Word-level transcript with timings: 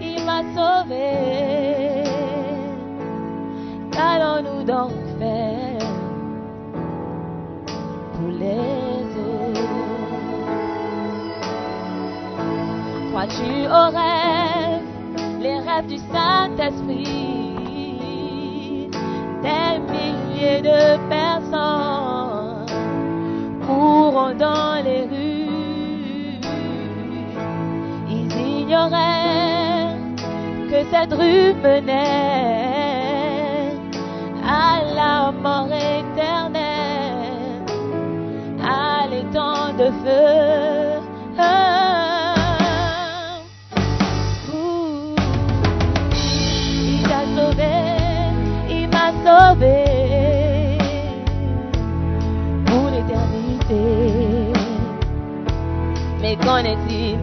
Il 0.00 0.24
m'a 0.24 0.42
sauvé. 0.54 2.04
Qu'allons-nous 3.90 4.64
donc 4.64 4.92
faire 5.18 5.88
pour 8.12 8.28
les 8.28 9.04
autres? 9.18 9.60
Crois-tu 13.10 13.66
aux 13.66 13.90
rêves, 13.96 14.82
les 15.40 15.58
rêves 15.58 15.86
du 15.86 15.98
Saint-Esprit? 16.12 17.16
Des 19.42 19.78
milliers 19.90 20.60
de 20.60 20.78
personnes 21.08 21.15
Que 30.68 30.84
cette 30.90 31.12
rue 31.12 31.54
menait 31.62 31.94
à 34.44 34.80
la 34.94 35.30
mort 35.30 35.68
éternelle, 35.68 37.62
à 38.60 39.06
l'étang 39.08 39.72
de 39.78 39.90
feu. 40.02 41.00
Il 46.12 47.02
t'a 47.04 47.24
sauvé, 47.36 47.76
il 48.68 48.88
m'a 48.88 49.08
sauvé 49.24 49.78
pour 52.66 52.86
l'éternité. 52.90 53.84
Mais 56.20 56.34
qu'en 56.36 56.58
est-il 56.58 57.16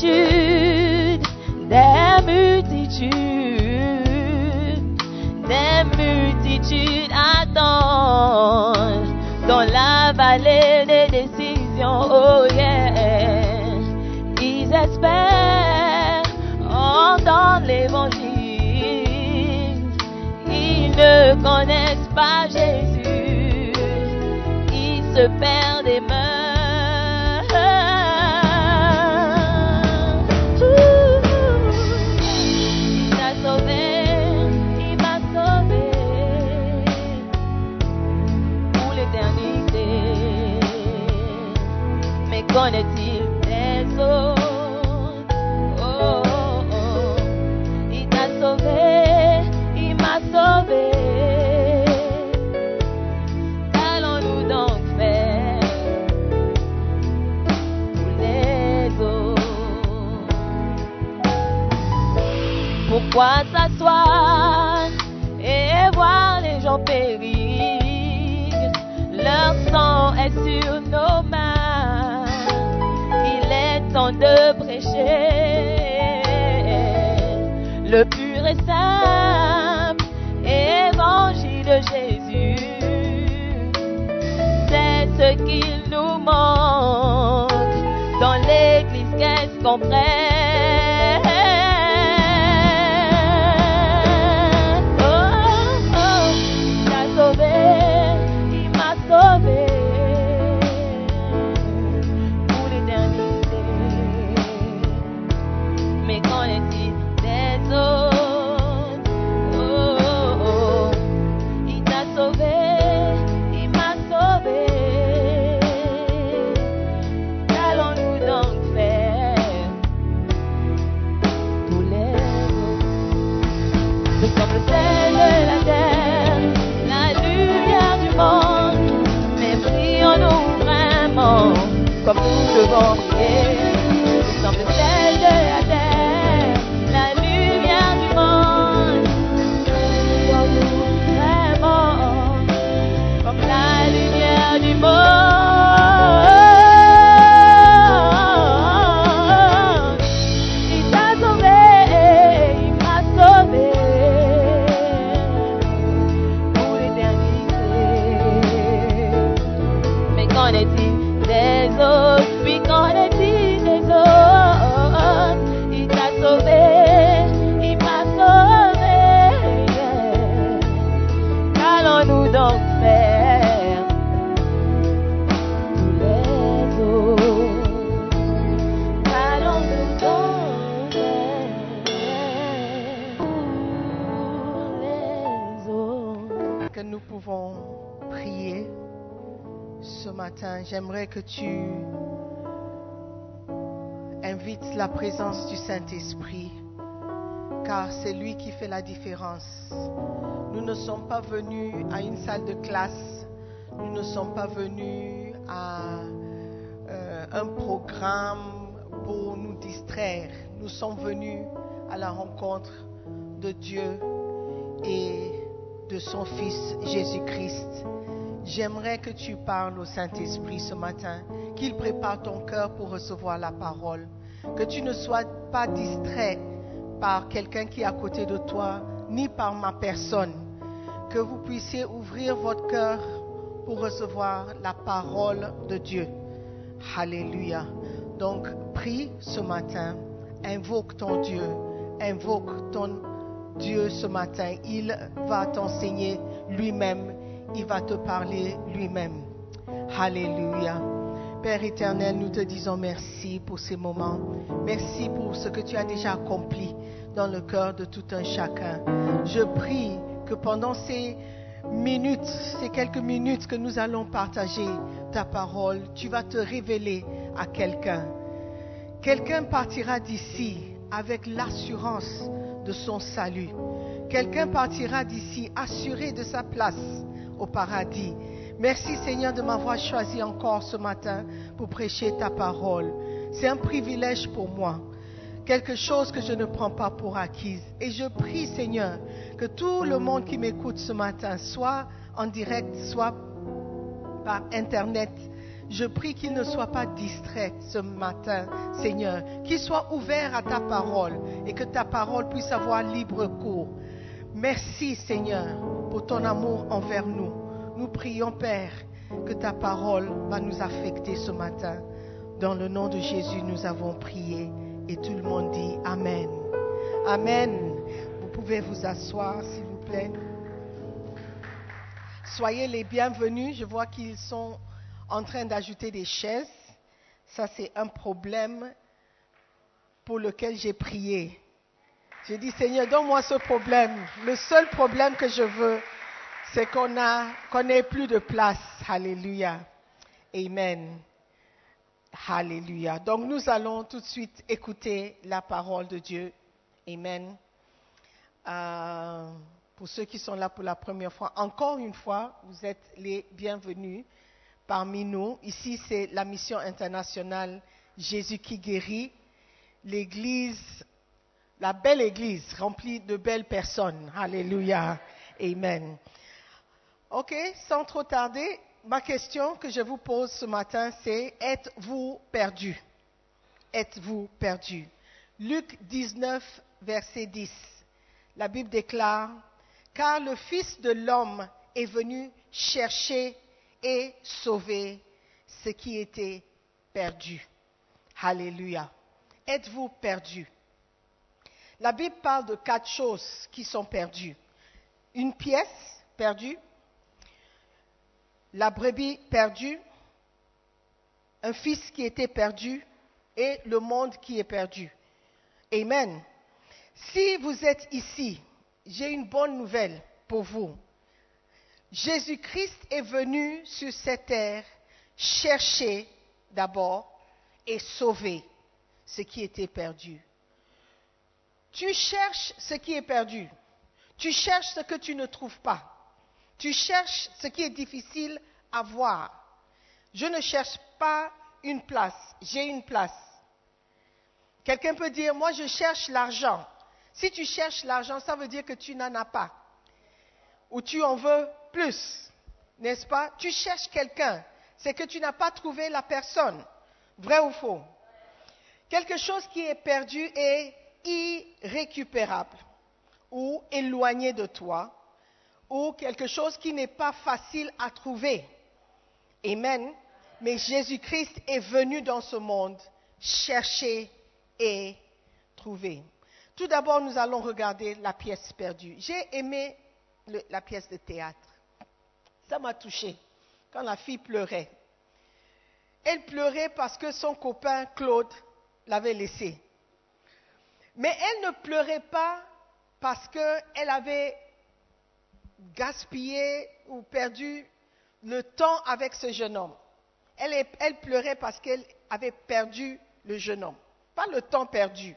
des 0.00 1.18
multitudes, 2.24 3.10
des 5.48 5.84
multitudes 5.96 7.12
attendent 7.12 9.08
dans 9.48 9.64
la 9.72 10.12
vallée 10.12 10.84
des 10.86 11.08
décisions. 11.10 12.06
Oh 12.10 12.44
yeah, 12.54 12.92
ils 14.40 14.72
espèrent 14.72 16.22
entendre 16.70 17.66
l'évangile. 17.66 18.22
Ils 20.48 20.90
ne 20.90 21.34
connaissent 21.42 22.08
pas 22.14 22.46
Jésus. 22.48 23.72
Ils 24.72 25.02
se 25.14 25.26
perdent 25.40 25.67
S'asseoir 63.18 64.90
et 65.40 65.90
voir 65.92 66.40
les 66.40 66.60
gens 66.60 66.78
périr. 66.78 68.60
Leur 69.12 69.56
sang 69.72 70.14
est 70.14 70.30
sur 70.30 70.57
tu 191.20 191.70
invites 194.22 194.74
la 194.74 194.88
présence 194.88 195.46
du 195.48 195.56
Saint-Esprit, 195.56 196.52
car 197.64 197.90
c'est 197.92 198.12
lui 198.12 198.36
qui 198.36 198.50
fait 198.52 198.68
la 198.68 198.82
différence. 198.82 199.70
Nous 200.52 200.60
ne 200.60 200.74
sommes 200.74 201.06
pas 201.08 201.20
venus 201.20 201.74
à 201.92 202.00
une 202.02 202.16
salle 202.18 202.44
de 202.44 202.54
classe, 202.54 203.26
nous 203.76 203.92
ne 203.92 204.02
sommes 204.02 204.34
pas 204.34 204.46
venus 204.46 205.34
à 205.48 205.82
euh, 206.88 207.26
un 207.32 207.46
programme 207.46 208.72
pour 209.04 209.36
nous 209.36 209.54
distraire. 209.58 210.30
Nous 210.60 210.68
sommes 210.68 210.98
venus 210.98 211.40
à 211.90 211.96
la 211.96 212.10
rencontre 212.10 212.72
de 213.40 213.52
Dieu 213.52 214.00
et 214.84 215.32
de 215.88 215.98
son 215.98 216.24
Fils 216.24 216.76
Jésus-Christ. 216.84 217.84
J'aimerais 218.48 218.96
que 218.96 219.10
tu 219.10 219.36
parles 219.36 219.78
au 219.78 219.84
Saint-Esprit 219.84 220.58
ce 220.58 220.72
matin, 220.72 221.20
qu'il 221.54 221.76
prépare 221.76 222.22
ton 222.22 222.46
cœur 222.46 222.74
pour 222.74 222.88
recevoir 222.88 223.36
la 223.36 223.52
parole, 223.52 224.08
que 224.56 224.62
tu 224.62 224.80
ne 224.80 224.94
sois 224.94 225.24
pas 225.52 225.66
distrait 225.66 226.38
par 226.98 227.28
quelqu'un 227.28 227.66
qui 227.66 227.82
est 227.82 227.84
à 227.84 227.92
côté 227.92 228.24
de 228.24 228.38
toi, 228.38 228.80
ni 229.10 229.28
par 229.28 229.54
ma 229.54 229.74
personne, 229.74 230.32
que 231.10 231.18
vous 231.18 231.36
puissiez 231.44 231.84
ouvrir 231.84 232.36
votre 232.36 232.66
cœur 232.68 232.98
pour 233.66 233.80
recevoir 233.80 234.46
la 234.62 234.72
parole 234.72 235.52
de 235.68 235.76
Dieu. 235.76 236.06
Alléluia. 236.96 237.66
Donc, 238.18 238.48
prie 238.72 239.12
ce 239.20 239.40
matin, 239.40 239.94
invoque 240.42 240.96
ton 240.96 241.20
Dieu, 241.20 241.42
invoque 242.00 242.70
ton 242.70 242.96
Dieu 243.58 243.90
ce 243.90 244.06
matin. 244.06 244.54
Il 244.64 244.96
va 245.28 245.44
t'enseigner 245.44 246.18
lui-même, 246.48 247.12
il 247.54 247.64
va 247.66 247.80
te 247.80 247.94
parler 247.94 248.56
lui-même. 248.72 249.22
Alléluia. 249.98 250.80
Père 251.42 251.62
éternel, 251.62 252.16
nous 252.18 252.30
te 252.30 252.40
disons 252.40 252.76
merci 252.76 253.40
pour 253.44 253.58
ces 253.58 253.76
moments. 253.76 254.18
Merci 254.64 255.08
pour 255.08 255.36
ce 255.36 255.48
que 255.48 255.60
tu 255.60 255.76
as 255.76 255.84
déjà 255.84 256.14
accompli 256.14 256.74
dans 257.14 257.26
le 257.26 257.40
cœur 257.40 257.74
de 257.74 257.84
tout 257.84 258.04
un 258.10 258.24
chacun. 258.24 258.80
Je 259.24 259.42
prie 259.42 259.92
que 260.26 260.34
pendant 260.34 260.74
ces 260.74 261.16
minutes, 261.70 262.24
ces 262.60 262.68
quelques 262.70 262.98
minutes 262.98 263.46
que 263.46 263.56
nous 263.56 263.78
allons 263.78 264.04
partager 264.04 264.66
ta 265.12 265.24
parole, 265.24 265.80
tu 265.94 266.08
vas 266.08 266.22
te 266.22 266.38
révéler 266.38 267.04
à 267.36 267.46
quelqu'un. 267.46 268.06
Quelqu'un 269.00 269.44
partira 269.44 270.00
d'ici 270.00 270.58
avec 270.90 271.26
l'assurance 271.26 272.28
de 272.64 272.72
son 272.72 272.98
salut. 272.98 273.50
Quelqu'un 274.10 274.48
partira 274.48 275.04
d'ici 275.04 275.50
assuré 275.54 276.12
de 276.12 276.22
sa 276.24 276.42
place 276.42 277.04
au 277.38 277.46
paradis. 277.46 278.14
Merci 278.58 278.96
Seigneur 279.04 279.32
de 279.32 279.42
m'avoir 279.42 279.78
choisi 279.78 280.22
encore 280.22 280.62
ce 280.62 280.76
matin 280.76 281.24
pour 281.56 281.68
prêcher 281.68 282.12
ta 282.18 282.30
parole. 282.30 282.92
C'est 283.32 283.46
un 283.46 283.56
privilège 283.56 284.28
pour 284.30 284.48
moi, 284.48 284.80
quelque 285.46 285.76
chose 285.76 286.10
que 286.10 286.20
je 286.20 286.32
ne 286.32 286.44
prends 286.44 286.70
pas 286.70 286.90
pour 286.90 287.16
acquise. 287.16 287.62
Et 287.80 287.90
je 287.90 288.08
prie 288.08 288.46
Seigneur 288.46 288.98
que 289.36 289.46
tout 289.46 289.84
le 289.84 289.98
monde 289.98 290.24
qui 290.24 290.38
m'écoute 290.38 290.78
ce 290.78 290.92
matin, 290.92 291.38
soit 291.38 291.86
en 292.16 292.26
direct, 292.26 292.74
soit 292.86 293.14
par 294.24 294.42
Internet, 294.52 295.10
je 295.70 295.84
prie 295.84 296.14
qu'il 296.14 296.32
ne 296.32 296.44
soit 296.44 296.68
pas 296.68 296.86
distrait 296.86 297.52
ce 297.60 297.78
matin, 297.78 298.46
Seigneur, 298.82 299.22
qu'il 299.44 299.58
soit 299.58 299.92
ouvert 299.94 300.34
à 300.34 300.42
ta 300.42 300.60
parole 300.60 301.12
et 301.46 301.52
que 301.52 301.64
ta 301.64 301.84
parole 301.84 302.28
puisse 302.28 302.50
avoir 302.50 302.82
libre 302.82 303.26
cours. 303.26 303.68
Merci, 304.34 304.94
Seigneur, 304.94 305.46
pour 305.90 306.06
ton 306.06 306.24
amour 306.24 306.66
envers 306.70 307.06
nous. 307.06 307.32
Nous 307.76 307.88
prions, 307.88 308.32
Père, 308.32 308.72
que 309.26 309.32
ta 309.32 309.52
parole 309.52 310.08
va 310.28 310.40
nous 310.40 310.60
affecter 310.62 311.16
ce 311.16 311.30
matin. 311.30 311.82
Dans 312.40 312.54
le 312.54 312.68
nom 312.68 312.88
de 312.88 312.98
Jésus, 312.98 313.42
nous 313.42 313.66
avons 313.66 313.94
prié 313.94 314.50
et 314.88 314.96
tout 314.96 315.14
le 315.14 315.22
monde 315.22 315.50
dit 315.52 315.76
Amen. 315.84 316.28
Amen. 317.06 317.76
Vous 318.20 318.28
pouvez 318.28 318.60
vous 318.60 318.84
asseoir, 318.84 319.42
s'il 319.42 319.64
vous 319.64 319.84
plaît. 319.86 320.10
Soyez 322.36 322.68
les 322.68 322.84
bienvenus. 322.84 323.56
Je 323.56 323.64
vois 323.64 323.86
qu'ils 323.86 324.16
sont 324.16 324.58
en 325.08 325.22
train 325.22 325.44
d'ajouter 325.44 325.90
des 325.90 326.04
chaises. 326.04 326.46
Ça, 327.26 327.46
c'est 327.46 327.72
un 327.74 327.86
problème 327.86 328.72
pour 330.04 330.18
lequel 330.18 330.56
j'ai 330.56 330.72
prié. 330.72 331.38
J'ai 332.28 332.36
dit, 332.36 332.50
Seigneur, 332.50 332.86
donne-moi 332.86 333.22
ce 333.22 333.36
problème. 333.36 333.96
Le 334.26 334.36
seul 334.36 334.68
problème 334.68 335.16
que 335.16 335.30
je 335.30 335.44
veux, 335.44 335.80
c'est 336.52 336.66
qu'on 336.66 336.94
qu'on 337.50 337.62
n'ait 337.62 337.82
plus 337.82 338.06
de 338.06 338.18
place. 338.18 338.58
Alléluia. 338.86 339.60
Amen. 340.34 340.98
Alléluia. 342.26 342.98
Donc 342.98 343.24
nous 343.24 343.48
allons 343.48 343.82
tout 343.84 344.00
de 344.00 344.04
suite 344.04 344.44
écouter 344.46 345.16
la 345.24 345.40
parole 345.40 345.88
de 345.88 345.98
Dieu. 346.00 346.30
Amen. 346.86 347.34
Euh, 348.46 349.32
pour 349.74 349.88
ceux 349.88 350.04
qui 350.04 350.18
sont 350.18 350.34
là 350.34 350.50
pour 350.50 350.64
la 350.64 350.74
première 350.74 351.14
fois, 351.14 351.32
encore 351.34 351.78
une 351.78 351.94
fois, 351.94 352.38
vous 352.44 352.66
êtes 352.66 352.92
les 352.98 353.24
bienvenus 353.32 354.04
parmi 354.66 355.02
nous. 355.02 355.38
Ici, 355.42 355.80
c'est 355.88 356.10
la 356.12 356.26
mission 356.26 356.58
internationale 356.58 357.62
Jésus 357.96 358.36
qui 358.36 358.58
guérit, 358.58 359.12
l'église, 359.82 360.84
la 361.60 361.72
belle 361.72 362.00
église 362.00 362.54
remplie 362.54 363.00
de 363.00 363.16
belles 363.16 363.44
personnes. 363.44 364.12
Alléluia. 364.16 364.98
Amen. 365.40 365.96
Ok, 367.10 367.34
sans 367.66 367.84
trop 367.84 368.04
tarder, 368.04 368.60
ma 368.84 369.00
question 369.00 369.56
que 369.56 369.70
je 369.70 369.80
vous 369.80 369.96
pose 369.96 370.30
ce 370.32 370.44
matin, 370.44 370.90
c'est 371.02 371.34
êtes-vous 371.40 372.20
perdu? 372.30 372.80
Êtes-vous 373.72 374.28
perdu? 374.38 374.88
Luc 375.40 375.78
19, 375.82 376.42
verset 376.82 377.26
10. 377.26 377.50
La 378.36 378.48
Bible 378.48 378.70
déclare, 378.70 379.30
car 379.94 380.20
le 380.20 380.36
Fils 380.36 380.80
de 380.80 380.92
l'homme 380.92 381.48
est 381.74 381.86
venu 381.86 382.30
chercher 382.52 383.36
et 383.82 384.14
sauver 384.22 385.00
ce 385.46 385.70
qui 385.70 385.98
était 385.98 386.42
perdu. 386.92 387.46
Alléluia. 388.20 388.90
Êtes-vous 389.46 389.88
perdu? 390.00 390.46
La 391.80 391.92
Bible 391.92 392.16
parle 392.22 392.46
de 392.46 392.56
quatre 392.56 392.88
choses 392.88 393.48
qui 393.52 393.64
sont 393.64 393.84
perdues. 393.84 394.36
Une 395.14 395.34
pièce 395.34 396.02
perdue, 396.16 396.58
la 398.52 398.70
brebis 398.70 399.18
perdue, 399.30 399.78
un 401.42 401.52
fils 401.52 401.90
qui 401.92 402.04
était 402.04 402.28
perdu 402.28 402.84
et 403.36 403.60
le 403.64 403.78
monde 403.78 404.16
qui 404.20 404.40
est 404.40 404.44
perdu. 404.44 404.90
Amen. 405.72 406.20
Si 406.94 407.36
vous 407.36 407.64
êtes 407.64 407.86
ici, 407.92 408.40
j'ai 408.84 409.10
une 409.12 409.28
bonne 409.28 409.56
nouvelle 409.56 410.02
pour 410.26 410.42
vous. 410.42 410.76
Jésus-Christ 411.92 412.86
est 412.90 413.02
venu 413.02 413.64
sur 413.64 413.92
cette 413.92 414.26
terre 414.26 414.64
chercher 415.16 416.08
d'abord 416.50 417.10
et 417.66 417.78
sauver 417.78 418.42
ce 419.06 419.22
qui 419.22 419.42
était 419.42 419.68
perdu. 419.68 420.20
Tu 421.78 421.94
cherches 421.94 422.52
ce 422.58 422.74
qui 422.74 422.94
est 422.94 423.02
perdu. 423.02 423.48
Tu 424.16 424.32
cherches 424.32 424.74
ce 424.74 424.80
que 424.80 424.96
tu 424.96 425.14
ne 425.14 425.26
trouves 425.26 425.60
pas. 425.60 425.80
Tu 426.58 426.72
cherches 426.72 427.30
ce 427.40 427.46
qui 427.46 427.62
est 427.62 427.70
difficile 427.70 428.40
à 428.72 428.82
voir. 428.82 429.30
Je 430.12 430.26
ne 430.26 430.40
cherche 430.40 430.76
pas 430.98 431.30
une 431.62 431.80
place, 431.82 432.16
j'ai 432.42 432.64
une 432.64 432.82
place. 432.82 433.14
Quelqu'un 434.64 434.94
peut 434.94 435.10
dire, 435.10 435.32
moi 435.36 435.52
je 435.52 435.68
cherche 435.68 436.08
l'argent. 436.08 436.66
Si 437.12 437.30
tu 437.30 437.44
cherches 437.44 437.84
l'argent, 437.84 438.18
ça 438.18 438.34
veut 438.34 438.48
dire 438.48 438.64
que 438.64 438.72
tu 438.72 438.96
n'en 438.96 439.14
as 439.14 439.24
pas. 439.24 439.52
Ou 440.72 440.82
tu 440.82 441.00
en 441.00 441.14
veux 441.14 441.48
plus, 441.72 442.28
n'est-ce 442.80 443.06
pas? 443.06 443.30
Tu 443.38 443.52
cherches 443.52 443.88
quelqu'un. 443.88 444.44
C'est 444.78 444.94
que 444.94 445.04
tu 445.04 445.20
n'as 445.20 445.32
pas 445.32 445.52
trouvé 445.52 445.90
la 445.90 446.02
personne. 446.02 446.60
Vrai 447.18 447.38
ou 447.38 447.52
faux? 447.52 447.80
Quelque 448.88 449.16
chose 449.16 449.46
qui 449.52 449.60
est 449.60 449.76
perdu 449.76 450.28
est 450.34 450.74
irrécupérable 451.04 452.56
ou 453.30 453.62
éloigné 453.70 454.32
de 454.32 454.46
toi 454.46 454.94
ou 455.68 455.92
quelque 455.92 456.26
chose 456.26 456.56
qui 456.56 456.72
n'est 456.72 456.86
pas 456.86 457.12
facile 457.12 457.70
à 457.78 457.90
trouver. 457.90 458.44
Amen. 459.44 459.92
Mais 460.40 460.56
Jésus-Christ 460.56 461.42
est 461.46 461.58
venu 461.58 462.00
dans 462.02 462.20
ce 462.20 462.36
monde 462.36 462.78
chercher 463.20 464.10
et 464.58 464.96
trouver. 465.56 466.02
Tout 466.56 466.66
d'abord, 466.66 467.00
nous 467.00 467.16
allons 467.18 467.40
regarder 467.40 467.94
la 467.96 468.12
pièce 468.12 468.52
perdue. 468.52 468.96
J'ai 468.98 469.36
aimé 469.36 469.76
la 470.50 470.60
pièce 470.60 470.88
de 470.88 470.96
théâtre. 470.96 471.38
Ça 472.48 472.58
m'a 472.58 472.74
touché 472.74 473.16
quand 473.72 473.82
la 473.82 473.96
fille 473.96 474.18
pleurait. 474.18 474.70
Elle 476.04 476.24
pleurait 476.24 476.70
parce 476.70 476.96
que 476.96 477.12
son 477.12 477.34
copain 477.34 477.86
Claude 477.86 478.32
l'avait 478.86 479.14
laissée. 479.14 479.60
Mais 480.98 481.16
elle 481.16 481.46
ne 481.46 481.52
pleurait 481.62 482.02
pas 482.10 482.42
parce 482.98 483.28
qu'elle 483.28 483.88
avait 483.88 484.36
gaspillé 485.74 486.68
ou 486.88 487.02
perdu 487.02 487.64
le 488.24 488.42
temps 488.42 488.78
avec 488.82 489.14
ce 489.14 489.30
jeune 489.32 489.56
homme. 489.56 489.74
Elle, 490.36 490.66
pleurait 491.00 491.36
parce 491.36 491.60
qu'elle 491.60 491.84
avait 492.10 492.32
perdu 492.32 493.00
le 493.24 493.38
jeune 493.38 493.62
homme. 493.62 493.76
Pas 494.16 494.26
le 494.26 494.42
temps 494.42 494.66
perdu, 494.66 495.16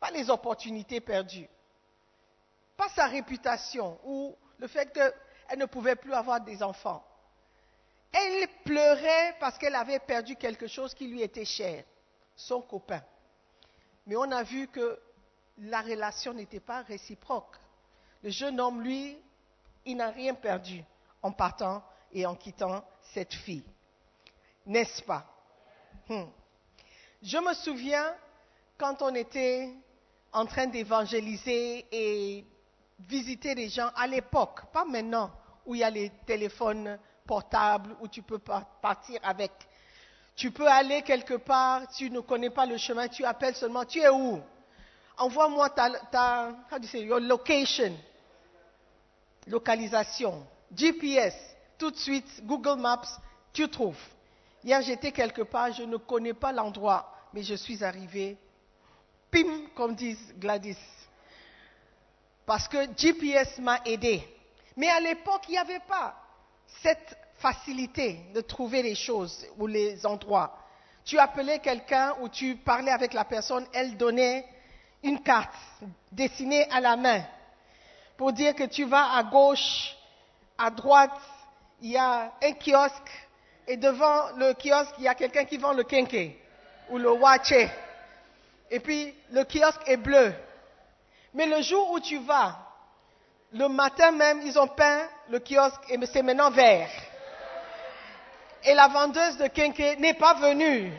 pas 0.00 0.10
les 0.10 0.30
opportunités 0.30 1.00
perdues, 1.00 1.48
pas 2.74 2.88
sa 2.90 3.06
réputation 3.06 3.98
ou 4.04 4.34
le 4.58 4.66
fait 4.66 4.90
qu'elle 4.90 5.58
ne 5.58 5.66
pouvait 5.66 5.96
plus 5.96 6.14
avoir 6.14 6.40
des 6.40 6.62
enfants. 6.62 7.04
Elle 8.10 8.48
pleurait 8.64 9.36
parce 9.38 9.58
qu'elle 9.58 9.74
avait 9.74 9.98
perdu 9.98 10.36
quelque 10.36 10.66
chose 10.66 10.94
qui 10.94 11.08
lui 11.08 11.20
était 11.20 11.44
cher, 11.44 11.84
son 12.34 12.62
copain. 12.62 13.02
Mais 14.06 14.16
on 14.16 14.30
a 14.30 14.42
vu 14.42 14.68
que 14.68 14.98
la 15.58 15.80
relation 15.80 16.32
n'était 16.32 16.60
pas 16.60 16.82
réciproque. 16.82 17.56
Le 18.22 18.30
jeune 18.30 18.60
homme, 18.60 18.82
lui, 18.82 19.16
il 19.84 19.96
n'a 19.96 20.10
rien 20.10 20.34
perdu 20.34 20.82
en 21.22 21.32
partant 21.32 21.82
et 22.12 22.26
en 22.26 22.34
quittant 22.34 22.84
cette 23.12 23.34
fille. 23.34 23.64
N'est-ce 24.66 25.02
pas? 25.02 25.26
Hmm. 26.08 26.24
Je 27.22 27.38
me 27.38 27.54
souviens 27.54 28.14
quand 28.76 29.02
on 29.02 29.14
était 29.14 29.72
en 30.32 30.46
train 30.46 30.66
d'évangéliser 30.66 31.86
et 31.92 32.44
visiter 32.98 33.54
les 33.54 33.68
gens 33.68 33.90
à 33.94 34.06
l'époque, 34.06 34.66
pas 34.72 34.84
maintenant, 34.84 35.30
où 35.66 35.74
il 35.74 35.78
y 35.80 35.84
a 35.84 35.90
les 35.90 36.10
téléphones 36.26 36.98
portables, 37.26 37.96
où 38.00 38.08
tu 38.08 38.22
peux 38.22 38.38
par- 38.38 38.66
partir 38.80 39.20
avec. 39.22 39.52
Tu 40.36 40.50
peux 40.50 40.66
aller 40.66 41.02
quelque 41.02 41.34
part, 41.34 41.86
tu 41.96 42.10
ne 42.10 42.20
connais 42.20 42.50
pas 42.50 42.66
le 42.66 42.76
chemin, 42.76 43.08
tu 43.08 43.24
appelles 43.24 43.54
seulement, 43.54 43.84
tu 43.84 44.00
es 44.00 44.08
où? 44.08 44.40
Envoie-moi 45.16 45.70
ta, 45.70 45.90
ta 46.10 46.48
how 46.72 46.78
do 46.78 46.98
your 46.98 47.20
location, 47.20 47.92
localisation, 49.46 50.44
GPS, 50.74 51.34
tout 51.78 51.92
de 51.92 51.96
suite, 51.96 52.44
Google 52.44 52.80
Maps, 52.80 53.20
tu 53.52 53.68
trouves. 53.68 54.00
Hier, 54.64 54.82
j'étais 54.82 55.12
quelque 55.12 55.42
part, 55.42 55.72
je 55.72 55.84
ne 55.84 55.98
connais 55.98 56.34
pas 56.34 56.50
l'endroit, 56.50 57.12
mais 57.32 57.42
je 57.44 57.54
suis 57.54 57.84
arrivé, 57.84 58.36
pim, 59.30 59.66
comme 59.76 59.94
disent 59.94 60.34
Gladys. 60.36 60.78
Parce 62.44 62.66
que 62.66 62.78
GPS 62.96 63.58
m'a 63.58 63.80
aidé. 63.84 64.26
Mais 64.76 64.88
à 64.88 65.00
l'époque, 65.00 65.42
il 65.48 65.52
n'y 65.52 65.58
avait 65.58 65.80
pas 65.80 66.16
cette 66.82 67.16
facilité 67.44 68.20
de 68.34 68.40
trouver 68.40 68.82
les 68.82 68.94
choses 68.94 69.46
ou 69.58 69.66
les 69.66 70.06
endroits. 70.06 70.56
Tu 71.04 71.18
appelais 71.18 71.58
quelqu'un 71.58 72.14
ou 72.22 72.30
tu 72.30 72.56
parlais 72.56 72.90
avec 72.90 73.12
la 73.12 73.26
personne, 73.26 73.66
elle 73.74 73.98
donnait 73.98 74.46
une 75.02 75.22
carte 75.22 75.52
dessinée 76.10 76.66
à 76.70 76.80
la 76.80 76.96
main 76.96 77.22
pour 78.16 78.32
dire 78.32 78.54
que 78.54 78.64
tu 78.64 78.84
vas 78.84 79.12
à 79.14 79.24
gauche, 79.24 79.94
à 80.56 80.70
droite, 80.70 81.20
il 81.82 81.90
y 81.90 81.98
a 81.98 82.32
un 82.42 82.52
kiosque 82.52 83.12
et 83.66 83.76
devant 83.76 84.30
le 84.38 84.54
kiosque, 84.54 84.94
il 84.96 85.04
y 85.04 85.08
a 85.08 85.14
quelqu'un 85.14 85.44
qui 85.44 85.58
vend 85.58 85.74
le 85.74 85.84
kenke 85.84 86.38
ou 86.88 86.96
le 86.96 87.10
wache. 87.10 87.68
Et 88.70 88.80
puis 88.80 89.14
le 89.32 89.44
kiosque 89.44 89.82
est 89.86 89.98
bleu. 89.98 90.32
Mais 91.34 91.44
le 91.44 91.60
jour 91.60 91.90
où 91.90 92.00
tu 92.00 92.16
vas, 92.20 92.56
le 93.52 93.68
matin 93.68 94.12
même, 94.12 94.40
ils 94.46 94.58
ont 94.58 94.68
peint 94.68 95.02
le 95.28 95.40
kiosque 95.40 95.82
et 95.90 95.98
c'est 96.06 96.22
maintenant 96.22 96.50
vert. 96.50 96.88
Et 98.64 98.74
la 98.74 98.88
vendeuse 98.88 99.36
de 99.38 99.46
kenke 99.48 99.98
n'est 99.98 100.14
pas 100.14 100.34
venue. 100.34 100.92